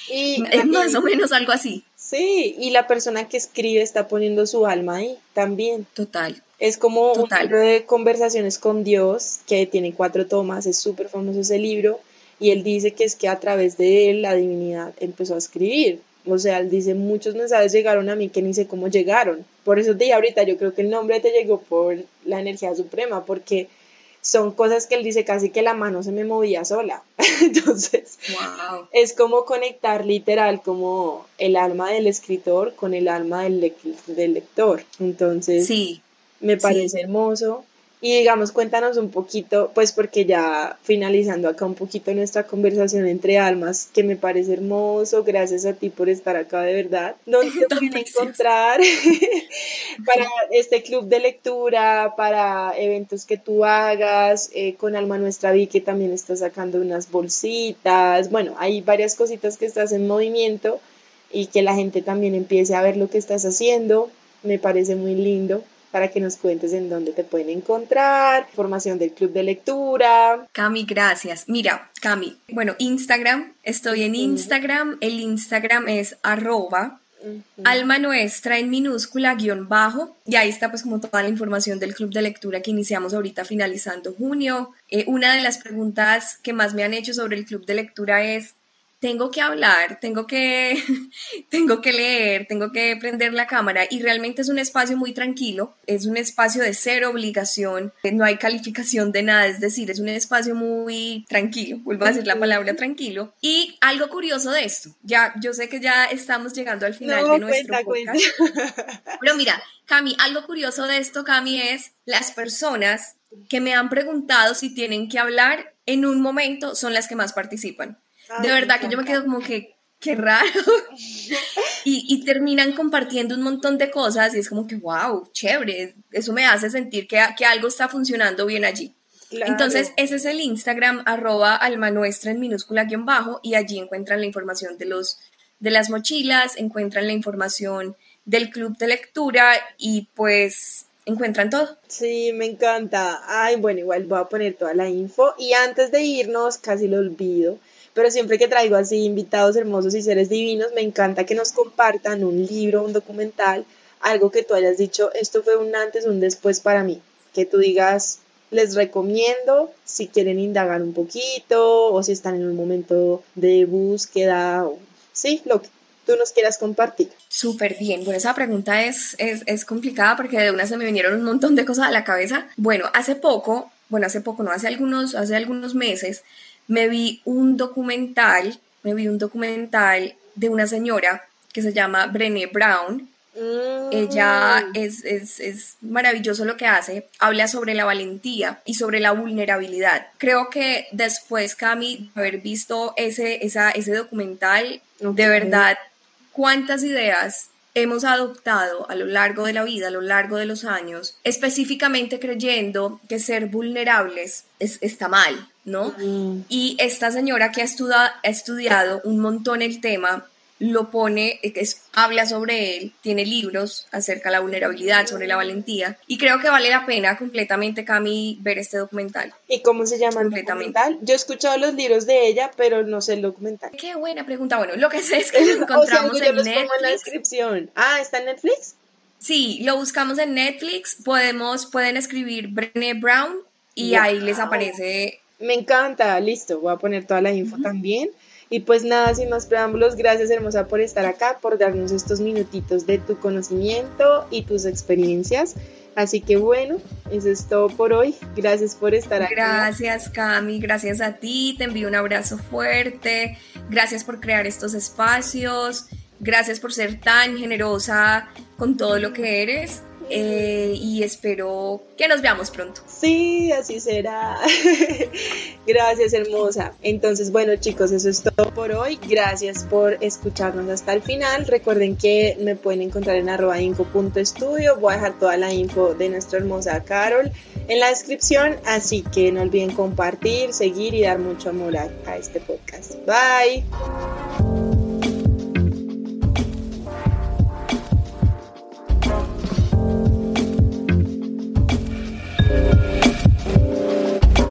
Y 0.10 0.44
es 0.52 0.66
más 0.66 0.94
o 0.94 1.02
menos 1.02 1.32
algo 1.32 1.52
así. 1.52 1.84
Sí, 1.96 2.56
y 2.58 2.70
la 2.70 2.88
persona 2.88 3.28
que 3.28 3.36
escribe 3.36 3.82
está 3.82 4.08
poniendo 4.08 4.46
su 4.46 4.66
alma 4.66 4.98
ahí 4.98 5.18
también. 5.34 5.86
Total. 5.94 6.42
Es 6.60 6.78
como 6.78 7.14
un 7.14 7.30
libro 7.42 7.60
de 7.60 7.86
conversaciones 7.86 8.60
con 8.60 8.84
Dios 8.84 9.40
que 9.46 9.66
tiene 9.66 9.94
cuatro 9.94 10.26
tomas, 10.26 10.66
es 10.66 10.80
súper 10.80 11.10
famoso 11.10 11.42
ese 11.42 11.60
libro 11.60 12.00
y 12.40 12.52
él 12.52 12.64
dice 12.64 12.92
que 12.92 13.04
es 13.04 13.16
que 13.16 13.28
a 13.28 13.40
través 13.40 13.78
de 13.78 14.10
él 14.10 14.22
la 14.22 14.36
divinidad 14.36 14.94
empezó 15.00 15.36
a 15.36 15.40
escribir. 15.40 16.02
O 16.26 16.38
sea, 16.38 16.60
él 16.60 16.70
dice, 16.70 16.94
muchos 16.94 17.36
mensajes 17.36 17.72
llegaron 17.72 18.10
a 18.10 18.16
mí 18.16 18.30
que 18.30 18.42
ni 18.42 18.54
sé 18.54 18.68
cómo 18.68 18.90
llegaron. 18.90 19.46
Por 19.64 19.80
eso 19.80 19.94
te 19.94 20.06
dije 20.06 20.14
ahorita, 20.14 20.44
yo 20.44 20.58
creo 20.58 20.74
que 20.74 20.82
el 20.82 20.90
nombre 20.90 21.20
te 21.20 21.32
llegó 21.32 21.62
por 21.62 21.98
la 22.26 22.40
energía 22.40 22.76
suprema, 22.76 23.26
porque 23.26 23.70
son 24.22 24.52
cosas 24.52 24.88
que 24.88 24.96
él 24.96 25.04
dice 25.04 25.24
casi 25.24 25.52
que 25.52 25.62
la 25.62 25.74
mano 25.74 26.04
se 26.04 26.12
me 26.12 26.26
movía 26.26 26.66
sola. 26.66 27.02
Entonces, 27.42 28.20
es 28.92 29.14
como 29.14 29.46
conectar 29.46 30.06
literal 30.06 30.62
como 30.62 31.26
el 31.38 31.56
alma 31.56 31.92
del 31.92 32.08
escritor 32.08 32.76
con 32.76 32.94
el 32.94 33.08
alma 33.08 33.44
del, 33.44 33.74
del 34.08 34.34
lector. 34.34 34.84
Entonces, 35.00 35.66
sí, 35.66 36.02
me 36.42 36.58
parece 36.58 37.02
hermoso. 37.02 37.64
Y 38.00 38.16
digamos, 38.16 38.52
cuéntanos 38.52 38.98
un 38.98 39.10
poquito, 39.10 39.72
pues 39.74 39.92
porque 39.92 40.26
ya 40.26 40.78
finalizando 40.84 41.50
acá 41.50 41.66
un 41.66 41.74
poquito 41.74 42.14
nuestra 42.14 42.46
conversación 42.46 43.08
entre 43.08 43.40
almas, 43.40 43.90
que 43.92 44.04
me 44.04 44.16
parece 44.16 44.54
hermoso, 44.54 45.24
gracias 45.24 45.66
a 45.66 45.74
ti 45.74 45.90
por 45.90 46.08
estar 46.08 46.36
acá 46.36 46.62
de 46.62 46.76
verdad, 46.76 47.16
¿dónde 47.26 47.52
te 47.68 47.76
pueden 47.76 47.98
encontrar 47.98 48.82
para 50.06 50.28
este 50.52 50.84
club 50.84 51.08
de 51.08 51.20
lectura, 51.22 52.14
para 52.16 52.72
eventos 52.78 53.26
que 53.26 53.38
tú 53.38 53.66
hagas, 53.66 54.52
eh, 54.54 54.76
con 54.76 54.96
Alma 54.96 55.18
Nuestra 55.18 55.52
Vi 55.52 55.66
que 55.66 55.82
también 55.82 56.12
está 56.14 56.36
sacando 56.36 56.80
unas 56.80 57.10
bolsitas, 57.10 58.30
bueno, 58.30 58.54
hay 58.60 58.82
varias 58.82 59.16
cositas 59.16 59.58
que 59.58 59.66
estás 59.66 59.92
en 59.92 60.06
movimiento 60.06 60.80
y 61.32 61.48
que 61.48 61.64
la 61.64 61.74
gente 61.74 62.04
también 62.04 62.36
empiece 62.36 62.76
a 62.76 62.84
ver 62.84 62.96
lo 62.96 63.10
que 63.10 63.18
estás 63.18 63.44
haciendo, 63.44 64.12
me 64.44 64.60
parece 64.60 64.96
muy 64.96 65.16
lindo 65.16 65.64
para 65.98 66.12
que 66.12 66.20
nos 66.20 66.38
cuentes 66.38 66.74
en 66.74 66.92
dónde 66.92 67.12
te 67.12 67.24
pueden 67.24 67.50
encontrar, 67.50 68.46
formación 68.54 69.00
del 69.00 69.14
club 69.14 69.34
de 69.34 69.42
lectura. 69.42 70.48
Cami, 70.52 70.86
gracias. 70.86 71.46
Mira, 71.48 71.90
Cami, 72.04 72.38
bueno, 72.50 72.76
Instagram, 72.78 73.52
estoy 73.64 74.04
en 74.04 74.14
Instagram, 74.14 75.00
el 75.02 75.20
Instagram 75.20 75.88
es 75.88 76.16
arroba 76.22 77.00
Alma 77.64 77.98
Nuestra 77.98 78.60
en 78.60 78.70
minúscula 78.70 79.34
guion 79.34 79.68
bajo 79.68 80.16
y 80.24 80.36
ahí 80.36 80.50
está 80.50 80.70
pues 80.70 80.84
como 80.84 81.00
toda 81.00 81.24
la 81.24 81.30
información 81.30 81.80
del 81.80 81.96
club 81.96 82.14
de 82.14 82.22
lectura 82.22 82.62
que 82.62 82.70
iniciamos 82.70 83.16
ahorita 83.16 83.44
finalizando 83.44 84.14
junio. 84.14 84.74
Eh, 84.90 85.04
una 85.08 85.34
de 85.34 85.42
las 85.42 85.58
preguntas 85.58 86.38
que 86.44 86.54
más 86.54 86.76
me 86.76 86.84
han 86.84 86.94
hecho 86.94 87.16
sobre 87.16 87.38
el 87.38 87.46
club 87.46 87.66
de 87.66 87.74
lectura 87.74 88.24
es 88.24 88.54
tengo 89.00 89.30
que 89.30 89.42
hablar, 89.42 90.00
tengo 90.00 90.26
que, 90.26 90.82
tengo 91.50 91.82
que 91.82 91.94
leer, 91.94 92.48
tengo 92.48 92.72
que 92.72 92.96
prender 92.98 93.34
la 93.34 93.48
cámara 93.48 93.84
y 93.90 94.02
realmente 94.02 94.42
es 94.42 94.50
un 94.50 94.60
espacio 94.60 94.98
muy 94.98 95.14
tranquilo, 95.14 95.76
es 95.86 96.06
un 96.06 96.18
espacio 96.18 96.64
de 96.64 96.74
cero 96.74 97.12
obligación, 97.12 97.94
no 98.12 98.24
hay 98.24 98.38
calificación 98.38 99.12
de 99.12 99.24
nada, 99.24 99.48
es 99.48 99.60
decir, 99.60 99.92
es 99.92 100.00
un 100.00 100.10
espacio 100.10 100.56
muy 100.56 101.26
tranquilo, 101.30 101.78
vuelvo 101.84 102.06
a 102.06 102.10
decir 102.10 102.26
la 102.26 102.40
palabra 102.40 102.76
tranquilo. 102.76 103.34
Y 103.42 103.78
algo 103.82 104.10
curioso 104.10 104.52
de 104.52 104.66
esto, 104.66 104.96
ya 105.04 105.34
yo 105.42 105.54
sé 105.54 105.70
que 105.70 105.80
ya 105.80 106.06
estamos 106.06 106.54
llegando 106.54 106.86
al 106.86 106.94
final 106.94 107.30
de 107.30 107.40
nuestro 107.40 107.78
podcast, 107.84 108.20
pero 109.22 109.36
mira, 109.36 109.62
Cami, 109.86 110.18
algo 110.20 110.46
curioso 110.46 110.88
de 110.88 110.98
esto, 110.98 111.24
Cami, 111.24 111.62
es 111.62 111.92
las 112.06 112.32
personas 112.32 113.16
que 113.50 113.62
me 113.62 113.74
han 113.74 113.90
preguntado 113.90 114.56
si 114.56 114.74
tienen 114.74 115.08
que 115.10 115.20
hablar 115.20 115.76
en 115.86 116.06
un 116.06 116.22
momento 116.22 116.76
son 116.76 116.94
las 116.94 117.08
que 117.08 117.16
más 117.16 117.34
participan 117.34 117.98
de 118.42 118.48
verdad 118.50 118.80
que 118.80 118.90
yo 118.90 118.98
me 118.98 119.06
quedo 119.06 119.24
como 119.24 119.40
que, 119.40 119.76
qué 120.00 120.16
raro. 120.16 120.48
y, 121.84 122.24
terminan 122.26 122.74
compartiendo 122.74 123.36
un 123.36 123.42
montón 123.42 123.78
de 123.78 123.90
cosas 123.90 124.36
y 124.36 124.40
es 124.40 124.50
como 124.50 124.68
que, 124.68 124.76
wow, 124.76 125.30
chévere, 125.32 125.96
eso 126.12 126.34
me 126.34 126.46
hace 126.46 126.70
sentir 126.70 127.08
que, 127.08 127.22
que 127.38 127.46
algo 127.46 127.68
está 127.68 127.88
funcionando 127.88 128.46
bien 128.46 128.66
allí. 128.66 128.94
Entonces, 129.30 129.92
ese 129.98 130.16
es 130.16 130.26
el 130.26 130.40
Instagram, 130.40 131.04
arroba 131.06 131.56
alma 131.56 131.92
nuestra 131.92 132.32
en 132.32 132.40
minúscula 132.40 132.86
guion 132.86 133.06
bajo, 133.06 133.40
y 133.44 133.56
allí 133.56 133.78
encuentran 133.78 134.22
la 134.22 134.26
información 134.26 134.78
de, 134.78 134.86
los, 134.86 135.20
de 135.60 135.72
las 135.72 135.90
mochilas, 135.90 136.56
encuentran 136.58 137.08
la 137.08 137.14
información 137.14 137.98
del 138.24 138.50
club 138.50 138.78
de 138.78 138.88
lectura 138.88 139.54
y 139.78 140.08
pues 140.16 140.86
encuentran 141.06 141.50
todo. 141.50 141.78
Sí, 141.88 142.32
me 142.34 142.46
encanta. 142.46 143.22
Ay, 143.26 143.56
bueno, 143.56 143.80
igual 143.80 144.04
voy 144.04 144.20
a 144.20 144.26
poner 144.26 144.56
toda 144.56 144.74
la 144.74 144.90
info. 144.90 145.34
Y 145.38 145.54
antes 145.54 145.92
de 145.92 146.04
irnos, 146.04 146.58
casi 146.58 146.88
lo 146.88 146.98
olvido, 146.98 147.58
pero 147.98 148.12
siempre 148.12 148.38
que 148.38 148.48
traigo 148.48 148.76
así 148.76 149.06
invitados 149.06 149.56
hermosos 149.56 149.96
y 149.96 150.04
seres 150.04 150.30
divinos, 150.30 150.68
me 150.76 150.82
encanta 150.82 151.26
que 151.26 151.34
nos 151.34 151.52
compartan 151.52 152.24
un 152.24 152.46
libro, 152.46 152.84
un 152.84 152.94
documental, 152.94 153.66
algo 154.02 154.30
que 154.30 154.44
tú 154.44 154.54
hayas 154.54 154.78
dicho, 154.78 155.12
esto 155.16 155.42
fue 155.42 155.58
un 155.58 155.76
antes, 155.76 156.06
un 156.06 156.20
después 156.20 156.60
para 156.60 156.84
mí, 156.84 157.02
que 157.34 157.46
tú 157.46 157.58
digas, 157.58 158.20
les 158.52 158.76
recomiendo 158.76 159.72
si 159.84 160.10
quieren 160.10 160.38
indagar 160.38 160.84
un 160.84 160.94
poquito 160.94 161.92
o 161.92 162.04
si 162.04 162.12
están 162.12 162.36
en 162.36 162.46
un 162.46 162.56
momento 162.56 163.24
de 163.34 163.66
búsqueda, 163.66 164.70
sí, 165.12 165.42
lo 165.46 165.64
que 165.64 165.70
tú 166.06 166.16
nos 166.18 166.34
quieras 166.34 166.60
compartir. 166.60 167.10
Súper 167.30 167.78
bien. 167.80 168.04
Bueno, 168.04 168.20
esa 168.20 168.36
pregunta 168.36 168.84
es, 168.84 169.16
es, 169.18 169.42
es, 169.48 169.66
complicada 169.66 170.16
porque 170.16 170.38
de 170.38 170.52
una 170.52 170.68
se 170.68 170.78
me 170.78 170.86
vinieron 170.86 171.16
un 171.16 171.24
montón 171.24 171.56
de 171.56 171.66
cosas 171.66 171.88
a 171.88 171.92
la 171.92 172.04
cabeza. 172.04 172.48
Bueno, 172.58 172.92
hace 172.94 173.16
poco, 173.16 173.72
bueno, 173.90 174.06
hace 174.06 174.22
poco, 174.22 174.44
no, 174.44 174.52
hace 174.52 174.68
algunos, 174.68 175.16
hace 175.16 175.36
algunos 175.36 175.74
meses, 175.74 176.24
me 176.68 176.88
vi 176.88 177.22
un 177.26 177.58
documental, 177.58 178.60
me 178.84 178.94
vi 178.94 179.08
un 179.08 179.18
documental 179.18 180.16
de 180.36 180.50
una 180.50 180.68
señora 180.68 181.28
que 181.54 181.62
se 181.62 181.74
llama 181.74 182.08
Brené 182.08 182.48
Brown. 182.48 183.10
Ella 183.92 184.66
mm. 184.66 184.72
es, 184.74 185.06
es, 185.06 185.40
es, 185.40 185.76
maravilloso 185.82 186.44
lo 186.44 186.58
que 186.58 186.66
hace, 186.66 187.08
habla 187.20 187.48
sobre 187.48 187.76
la 187.76 187.86
valentía 187.86 188.62
y 188.66 188.74
sobre 188.74 189.00
la 189.00 189.12
vulnerabilidad. 189.12 190.08
Creo 190.18 190.50
que 190.50 190.88
después, 190.92 191.56
Cami, 191.56 192.12
de 192.16 192.22
haber 192.22 192.40
visto 192.40 192.94
ese, 192.98 193.46
esa, 193.46 193.70
ese 193.70 193.94
documental, 193.94 194.82
de 195.00 195.28
verdad, 195.28 195.78
cuántas 196.32 196.84
ideas 196.84 197.50
hemos 197.82 198.04
adoptado 198.04 198.90
a 198.90 198.96
lo 198.96 199.06
largo 199.06 199.46
de 199.46 199.54
la 199.54 199.64
vida, 199.64 199.88
a 199.88 199.92
lo 199.92 200.02
largo 200.02 200.38
de 200.38 200.46
los 200.46 200.66
años, 200.66 201.18
específicamente 201.24 202.20
creyendo 202.20 203.00
que 203.08 203.20
ser 203.20 203.48
vulnerables 203.48 204.46
está 204.60 205.08
mal, 205.08 205.50
¿no? 205.64 205.94
Mm. 205.98 206.46
Y 206.50 206.76
esta 206.80 207.12
señora 207.12 207.52
que 207.52 207.62
ha, 207.62 207.66
ha 207.66 208.30
estudiado 208.30 209.02
un 209.04 209.20
montón 209.20 209.62
el 209.62 209.80
tema, 209.80 210.26
lo 210.60 210.90
pone, 210.90 211.40
es, 211.44 211.82
habla 211.94 212.26
sobre 212.26 212.78
él, 212.78 212.94
tiene 213.02 213.26
libros 213.26 213.88
acerca 213.92 214.30
de 214.30 214.34
la 214.34 214.40
vulnerabilidad, 214.40 215.06
sobre 215.06 215.28
la 215.28 215.36
valentía, 215.36 215.98
y 216.08 216.18
creo 216.18 216.40
que 216.40 216.50
vale 216.50 216.70
la 216.70 216.86
pena 216.86 217.18
completamente, 217.18 217.86
Cami, 217.86 218.38
ver 218.42 218.58
este 218.58 218.78
documental. 218.78 219.34
¿Y 219.48 219.62
cómo 219.62 219.86
se 219.86 220.00
llama 220.00 220.22
el 220.22 220.30
documental? 220.30 220.98
Yo 221.02 221.14
he 221.14 221.18
escuchado 221.18 221.58
los 221.58 221.74
libros 221.76 222.06
de 222.06 222.28
ella, 222.28 222.52
pero 222.58 222.84
no 222.84 223.02
sé 223.02 223.14
el 223.14 223.22
documental. 223.22 223.72
Qué 223.78 223.96
buena 223.96 224.26
pregunta. 224.26 224.58
Bueno, 224.58 224.76
lo 224.76 224.90
que 224.90 225.02
sé 225.02 225.18
es 225.18 225.32
que 225.32 225.46
lo 225.56 225.64
encontramos 225.64 226.22
en 226.22 226.36
Netflix. 226.36 226.48
en 226.48 226.82
la 226.82 226.90
descripción. 226.90 227.72
Ah, 227.76 228.00
¿está 228.02 228.20
en 228.20 228.26
Netflix? 228.26 228.76
Sí, 229.20 229.62
lo 229.64 229.78
buscamos 229.78 230.20
en 230.20 230.36
Netflix, 230.36 230.98
podemos, 231.04 231.66
pueden 231.66 231.98
escribir 231.98 232.50
Brené 232.50 232.94
Brown 232.94 233.38
y 233.74 233.96
ahí 233.96 234.20
les 234.20 234.40
aparece. 234.40 235.20
Me 235.40 235.54
encanta, 235.54 236.20
listo, 236.20 236.60
voy 236.60 236.74
a 236.74 236.78
poner 236.78 237.06
toda 237.06 237.22
la 237.22 237.32
info 237.32 237.58
también. 237.62 238.10
Y 238.50 238.62
pues 238.62 238.84
nada, 238.84 239.14
sin 239.14 239.30
más 239.30 239.46
preámbulos, 239.46 239.96
gracias 239.96 240.30
hermosa 240.30 240.68
por 240.68 240.80
estar 240.80 241.06
acá, 241.06 241.40
por 241.42 241.58
darnos 241.58 241.92
estos 241.92 242.22
minutitos 242.22 242.86
de 242.86 242.98
tu 242.98 243.18
conocimiento 243.18 244.26
y 244.32 244.44
tus 244.44 244.66
experiencias. 244.66 245.56
Así 245.96 246.22
que 246.22 246.38
bueno, 246.38 246.78
eso 247.12 247.30
es 247.30 247.48
todo 247.50 247.70
por 247.70 247.92
hoy. 247.92 248.16
Gracias 248.36 248.76
por 248.76 248.94
estar 248.94 249.22
aquí. 249.24 249.34
Gracias 249.34 250.10
Cami, 250.10 250.60
gracias 250.60 251.02
a 251.02 251.14
ti, 251.14 251.56
te 251.58 251.66
envío 251.66 251.88
un 251.88 251.96
abrazo 251.96 252.38
fuerte. 252.38 253.38
Gracias 253.70 254.04
por 254.04 254.20
crear 254.20 254.46
estos 254.46 254.74
espacios. 254.74 255.88
Gracias 256.20 256.60
por 256.60 256.74
ser 256.74 257.00
tan 257.00 257.38
generosa 257.38 258.30
con 258.58 258.78
todo 258.78 258.98
lo 259.00 259.12
que 259.12 259.44
eres. 259.44 259.82
Eh, 260.10 260.74
y 260.76 261.04
espero 261.04 261.84
que 261.98 262.08
nos 262.08 262.22
veamos 262.22 262.52
pronto. 262.52 262.82
Sí, 262.88 263.52
así 263.52 263.80
será. 263.80 264.38
Gracias, 265.68 266.14
hermosa. 266.14 266.74
Entonces, 266.82 267.32
bueno, 267.32 267.56
chicos, 267.58 267.92
eso 267.92 268.10
es 268.10 268.24
todo 268.24 268.54
por 268.54 268.72
hoy. 268.72 269.00
Gracias 269.08 269.64
por 269.64 269.98
escucharnos 270.02 270.70
hasta 270.70 270.94
el 270.94 271.02
final. 271.02 271.46
Recuerden 271.46 271.98
que 271.98 272.38
me 272.40 272.56
pueden 272.56 272.82
encontrar 272.82 273.18
en 273.18 273.30
arroba 273.30 273.60
info.estudio. 273.60 274.78
Voy 274.78 274.94
a 274.94 274.98
dejar 274.98 275.20
toda 275.20 275.38
la 275.38 275.54
info 275.54 275.94
de 275.94 276.10
nuestra 276.10 276.40
hermosa 276.40 276.84
Carol 276.84 277.32
en 277.68 277.80
la 277.80 277.90
descripción. 277.90 278.56
Así 278.66 279.04
que 279.04 279.32
no 279.32 279.42
olviden 279.42 279.72
compartir, 279.72 280.54
seguir 280.54 280.94
y 280.94 281.02
dar 281.02 281.20
mucho 281.20 281.50
amor 281.50 281.76
a 281.78 282.18
este 282.18 282.40
podcast. 282.40 282.96
Bye. 283.06 284.57